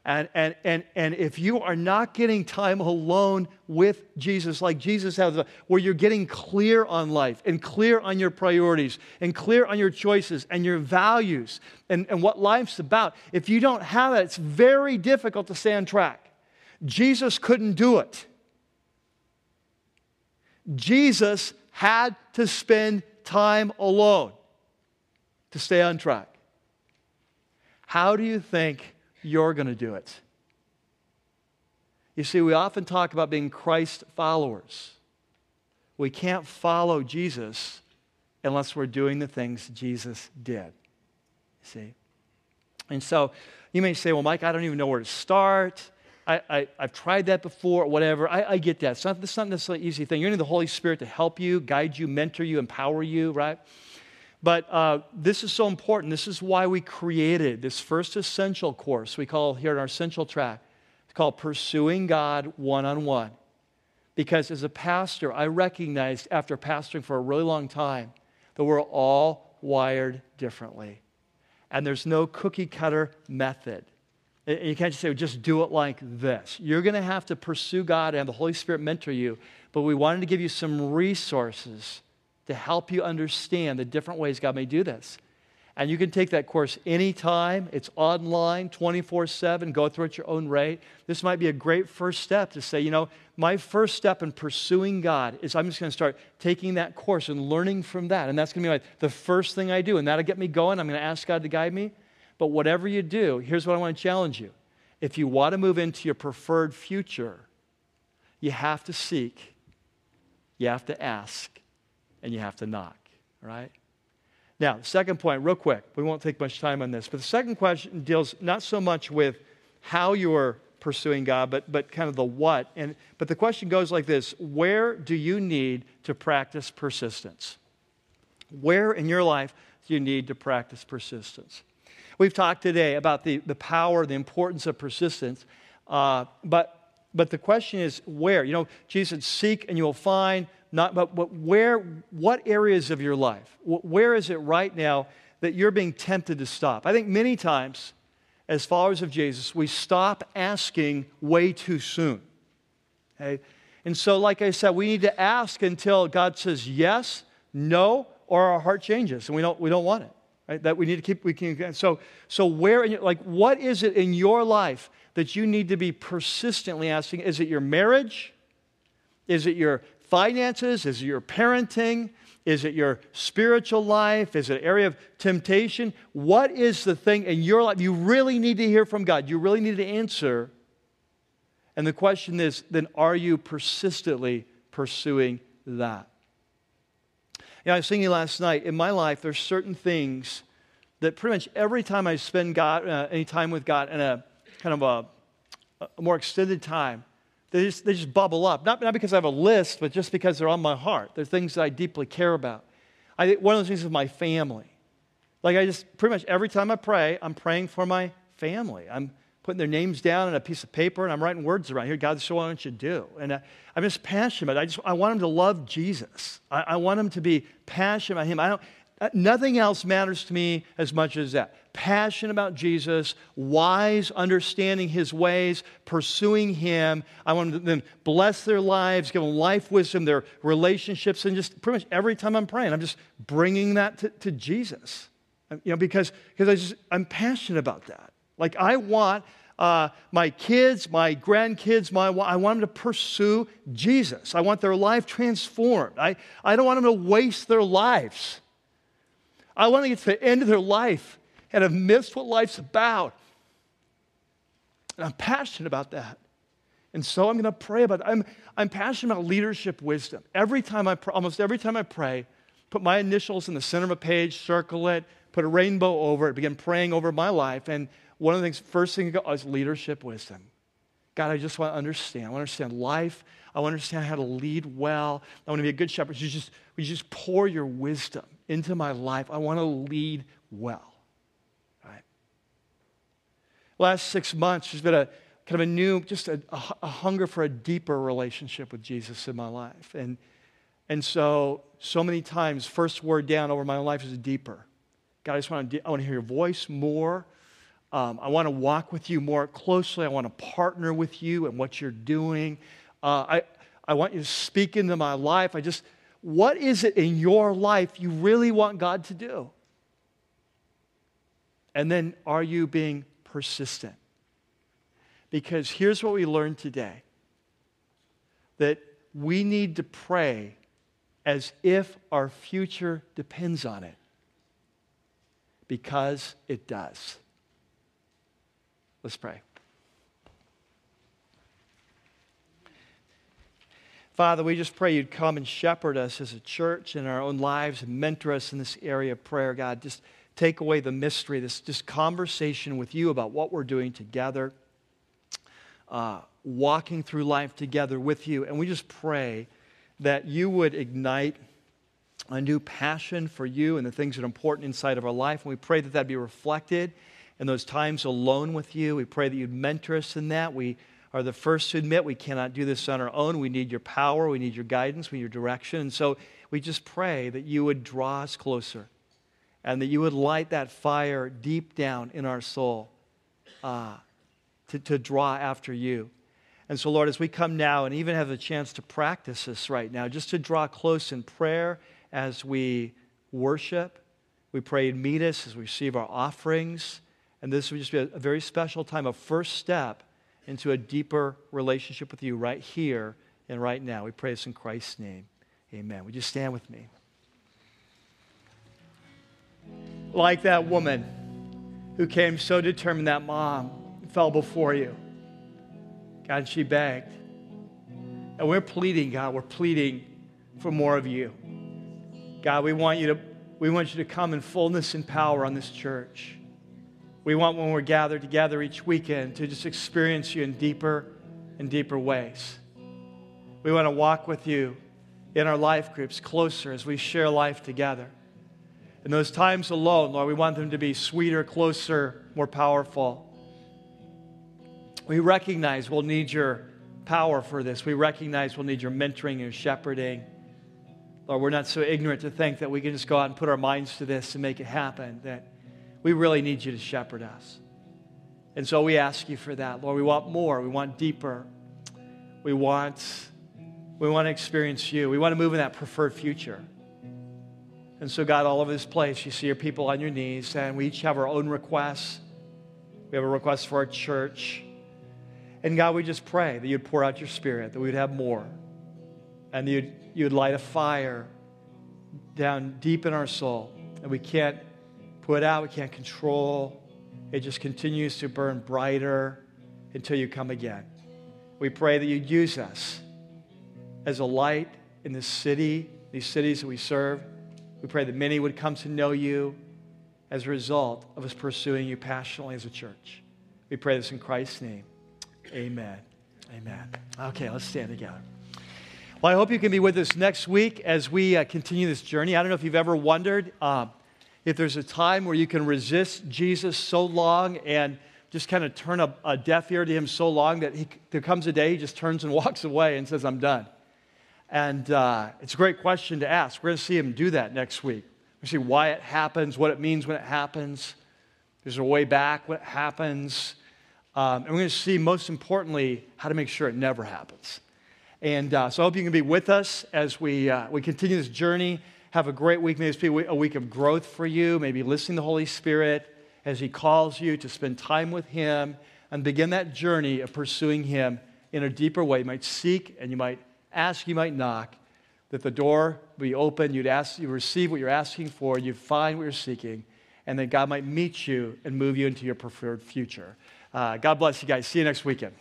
[0.04, 5.16] And, and, and, and if you are not getting time alone with Jesus, like Jesus
[5.16, 9.78] has, where you're getting clear on life and clear on your priorities and clear on
[9.78, 14.24] your choices and your values and, and what life's about, if you don't have that,
[14.24, 16.30] it's very difficult to stay on track.
[16.84, 18.26] Jesus couldn't do it.
[20.74, 24.32] Jesus had to spend time alone
[25.50, 26.28] to stay on track.
[27.86, 28.94] How do you think?
[29.28, 30.20] You're going to do it.
[32.16, 34.92] You see, we often talk about being Christ followers.
[35.96, 37.80] We can't follow Jesus
[38.42, 40.72] unless we're doing the things Jesus did.
[41.62, 41.94] See?
[42.90, 43.32] And so
[43.72, 45.90] you may say, well, Mike, I don't even know where to start.
[46.26, 48.28] I, have tried that before, whatever.
[48.28, 48.92] I, I get that.
[48.92, 50.20] It's not, it's not necessarily an easy thing.
[50.20, 53.58] To need the Holy Spirit to help you, guide you, mentor you, empower you, right?
[54.42, 56.10] But uh, this is so important.
[56.10, 60.26] This is why we created this first essential course we call here in our essential
[60.26, 60.62] track.
[61.04, 63.32] It's called Pursuing God One on One.
[64.14, 68.12] Because as a pastor, I recognized after pastoring for a really long time
[68.54, 71.00] that we're all wired differently.
[71.70, 73.84] And there's no cookie cutter method.
[74.46, 76.58] You can't just say, just do it like this.
[76.58, 79.36] You're going to have to pursue God and the Holy Spirit mentor you.
[79.72, 82.00] But we wanted to give you some resources
[82.48, 85.18] to help you understand the different ways God may do this.
[85.76, 87.68] And you can take that course anytime.
[87.70, 89.70] It's online, 24 7.
[89.70, 90.80] Go through at your own rate.
[91.06, 94.32] This might be a great first step to say, you know, my first step in
[94.32, 98.28] pursuing God is I'm just going to start taking that course and learning from that.
[98.28, 99.98] And that's going to be the first thing I do.
[99.98, 100.80] And that'll get me going.
[100.80, 101.92] I'm going to ask God to guide me.
[102.38, 104.50] But whatever you do, here's what I want to challenge you.
[105.00, 107.40] If you want to move into your preferred future,
[108.40, 109.54] you have to seek,
[110.56, 111.60] you have to ask,
[112.22, 112.96] and you have to knock,
[113.42, 113.70] right?
[114.60, 117.56] Now, second point, real quick, we won't take much time on this, but the second
[117.56, 119.36] question deals not so much with
[119.80, 122.70] how you're pursuing God, but, but kind of the what.
[122.76, 127.56] And, but the question goes like this Where do you need to practice persistence?
[128.60, 129.54] Where in your life
[129.86, 131.62] do you need to practice persistence?
[132.18, 135.44] We've talked today about the, the power, the importance of persistence,
[135.86, 138.42] uh, but, but the question is where?
[138.42, 141.78] You know, Jesus said, Seek and you will find, not, but, but where,
[142.10, 145.06] what areas of your life, where is it right now
[145.40, 146.86] that you're being tempted to stop?
[146.86, 147.94] I think many times,
[148.48, 152.20] as followers of Jesus, we stop asking way too soon.
[153.20, 153.42] Okay?
[153.84, 158.42] And so, like I said, we need to ask until God says yes, no, or
[158.42, 160.10] our heart changes and we don't, we don't want it.
[160.48, 160.62] Right?
[160.62, 163.94] That we need to keep, we can, so, so where, your, like, what is it
[163.94, 167.20] in your life that you need to be persistently asking?
[167.20, 168.32] Is it your marriage?
[169.26, 170.86] Is it your finances?
[170.86, 172.10] Is it your parenting?
[172.44, 174.34] Is it your spiritual life?
[174.34, 175.92] Is it an area of temptation?
[176.12, 179.28] What is the thing in your life you really need to hear from God?
[179.28, 180.50] You really need to answer.
[181.76, 186.08] And the question is then, are you persistently pursuing that?
[187.38, 190.42] You know, I was thinking last night, in my life, there's certain things
[191.00, 194.24] that pretty much every time I spend God, uh, any time with God in a
[194.60, 194.82] kind of
[195.80, 197.04] a, a more extended time,
[197.50, 198.64] they just, they just bubble up.
[198.64, 201.12] Not, not because I have a list, but just because they're on my heart.
[201.14, 202.64] They're things that I deeply care about.
[203.18, 204.66] I one of those things is my family.
[205.42, 208.86] Like I just, pretty much every time I pray, I'm praying for my family.
[208.90, 211.86] I'm putting their names down on a piece of paper and I'm writing words around
[211.86, 211.96] here.
[211.96, 213.06] God, is what I want you to do.
[213.18, 213.38] And uh,
[213.74, 214.58] I'm just passionate.
[214.58, 216.40] I just, I want them to love Jesus.
[216.50, 218.40] I, I want them to be passionate about Him.
[218.40, 218.62] I don't,
[219.12, 221.54] Nothing else matters to me as much as that.
[221.72, 227.04] Passion about Jesus, wise, understanding his ways, pursuing him.
[227.24, 231.60] I want to then bless their lives, give them life wisdom, their relationships, and just
[231.60, 235.08] pretty much every time I'm praying, I'm just bringing that to, to Jesus.
[235.50, 238.12] Uh, You know, because, because I just, I'm passionate about that.
[238.36, 239.24] Like, I want
[239.60, 244.34] uh, my kids, my grandkids, my, I want them to pursue Jesus.
[244.34, 245.98] I want their life transformed.
[245.98, 248.40] I, I don't want them to waste their lives.
[249.58, 251.18] I want to get to the end of their life
[251.52, 253.14] and have missed what life's about.
[254.96, 256.18] And I'm passionate about that.
[256.94, 258.00] And so I'm going to pray about.
[258.06, 258.24] I'm,
[258.56, 260.22] I'm passionate about leadership wisdom.
[260.34, 262.26] Every time I pray, almost every time I pray,
[262.70, 266.28] put my initials in the center of a page, circle it, put a rainbow over
[266.28, 267.68] it, begin praying over my life.
[267.68, 267.88] And
[268.18, 270.42] one of the things, first thing oh, is leadership wisdom.
[271.14, 272.26] God, I just want to understand.
[272.26, 273.24] I want to understand life.
[273.54, 275.22] I want to understand how to lead well.
[275.46, 276.20] I want to be a good shepherd.
[276.20, 279.30] You just, would you just pour your wisdom into my life?
[279.30, 280.94] I want to lead well.
[281.84, 282.02] Right?
[283.78, 285.08] Last six months, there's been a
[285.46, 289.28] kind of a new, just a, a, a hunger for a deeper relationship with Jesus
[289.28, 289.94] in my life.
[289.94, 290.18] And,
[290.88, 294.66] and so, so many times, first word down over my life is deeper.
[295.24, 297.26] God, I just want to, I want to hear your voice more.
[297.92, 300.04] Um, I want to walk with you more closely.
[300.04, 302.58] I want to partner with you and what you're doing.
[303.02, 303.42] Uh, I,
[303.86, 305.54] I want you to speak into my life.
[305.54, 305.82] I just,
[306.20, 309.50] what is it in your life you really want God to do?
[311.74, 313.94] And then are you being persistent?
[315.30, 317.02] Because here's what we learned today
[318.56, 318.78] that
[319.14, 320.56] we need to pray
[321.24, 323.94] as if our future depends on it,
[325.68, 327.18] because it does.
[329.02, 329.42] Let's pray.
[334.18, 337.38] Father, we just pray you'd come and shepherd us as a church in our own
[337.38, 339.80] lives and mentor us in this area of prayer, God.
[339.80, 340.02] Just
[340.34, 344.52] take away the mystery, this just conversation with you about what we're doing together,
[345.88, 348.44] uh, walking through life together with you.
[348.44, 349.46] And we just pray
[350.00, 351.36] that you would ignite
[352.28, 355.44] a new passion for you and the things that are important inside of our life.
[355.44, 356.92] And we pray that that be reflected
[357.38, 358.96] in those times alone with you.
[358.96, 360.54] We pray that you'd mentor us in that.
[360.54, 360.76] We
[361.12, 363.38] are the first to admit we cannot do this on our own.
[363.38, 365.80] We need your power, we need your guidance, we need your direction.
[365.80, 366.16] And so
[366.50, 368.88] we just pray that you would draw us closer
[369.64, 372.90] and that you would light that fire deep down in our soul
[373.62, 373.96] uh,
[374.68, 376.10] to, to draw after you.
[376.68, 379.70] And so, Lord, as we come now and even have a chance to practice this
[379.70, 381.80] right now, just to draw close in prayer
[382.12, 382.92] as we
[383.32, 383.98] worship,
[384.52, 387.00] we pray you'd meet us as we receive our offerings.
[387.40, 390.02] And this would just be a, a very special time, a first step
[390.48, 393.14] into a deeper relationship with you right here
[393.50, 394.06] and right now.
[394.06, 395.26] We pray this in Christ's name.
[395.74, 396.06] Amen.
[396.06, 396.88] Would you stand with me?
[400.14, 401.04] Like that woman
[401.98, 403.70] who came so determined that mom
[404.08, 404.96] fell before you.
[406.26, 407.12] God, she begged.
[408.38, 410.06] And we're pleading, God, we're pleading
[410.60, 411.34] for more of you.
[412.42, 413.18] God, we want you to,
[413.58, 416.37] we want you to come in fullness and power on this church.
[417.28, 421.12] We want when we're gathered together each weekend to just experience you in deeper
[421.58, 422.58] and deeper ways.
[423.62, 424.78] We want to walk with you
[425.34, 428.08] in our life groups closer as we share life together.
[429.04, 433.30] In those times alone, Lord, we want them to be sweeter, closer, more powerful.
[435.06, 436.70] We recognize we'll need your
[437.04, 437.84] power for this.
[437.84, 440.24] We recognize we'll need your mentoring and shepherding.
[441.26, 443.50] Lord, we're not so ignorant to think that we can just go out and put
[443.50, 445.46] our minds to this and make it happen, that
[446.02, 447.58] we really need you to shepherd us.
[448.56, 449.82] And so we ask you for that.
[449.82, 450.60] Lord, we want more.
[450.60, 451.46] We want deeper.
[452.42, 453.04] We want,
[453.98, 455.10] we want to experience you.
[455.10, 456.64] We want to move in that preferred future.
[458.00, 460.76] And so, God, all over this place, you see your people on your knees, and
[460.76, 462.20] we each have our own requests.
[463.10, 464.62] We have a request for our church.
[465.64, 468.46] And God, we just pray that you'd pour out your spirit, that we'd have more,
[469.52, 471.26] and you'd, you'd light a fire
[472.36, 474.58] down deep in our soul that we can't
[475.28, 476.82] put out, we can't control.
[477.32, 479.44] It just continues to burn brighter
[479.92, 480.86] until you come again.
[481.58, 483.00] We pray that you'd use us
[484.06, 484.70] as a light
[485.04, 487.20] in this city, these cities that we serve.
[487.82, 489.54] We pray that many would come to know you
[490.30, 493.22] as a result of us pursuing you passionately as a church.
[493.68, 494.84] We pray this in Christ's name.
[495.52, 495.98] Amen.
[496.56, 496.88] Amen.
[497.20, 498.22] Okay, let's stand together.
[499.20, 502.00] Well, I hope you can be with us next week as we uh, continue this
[502.00, 502.34] journey.
[502.34, 503.90] I don't know if you've ever wondered um,
[504.48, 507.98] if there's a time where you can resist Jesus so long and
[508.30, 511.20] just kind of turn a, a deaf ear to him so long that he, there
[511.20, 513.66] comes a day he just turns and walks away and says, I'm done.
[514.48, 516.62] And uh, it's a great question to ask.
[516.62, 518.06] We're going to see him do that next week.
[518.40, 520.94] We see why it happens, what it means when it happens.
[521.62, 523.54] There's a way back, what happens.
[524.16, 527.60] Um, and we're going to see, most importantly, how to make sure it never happens.
[528.22, 531.18] And uh, so I hope you can be with us as we, uh, we continue
[531.18, 531.82] this journey.
[532.12, 532.78] Have a great week.
[532.78, 534.58] Maybe it's be a week of growth for you.
[534.58, 536.06] Maybe listening to the Holy Spirit
[536.44, 538.78] as He calls you to spend time with Him
[539.10, 541.20] and begin that journey of pursuing Him
[541.52, 542.20] in a deeper way.
[542.20, 543.40] You might seek and you might
[543.72, 544.74] ask, you might knock,
[545.30, 546.72] that the door be open.
[546.72, 549.84] You'd ask, you receive what you're asking for, you find what you're seeking,
[550.26, 553.36] and that God might meet you and move you into your preferred future.
[553.74, 554.66] Uh, God bless you guys.
[554.66, 555.34] See you next weekend.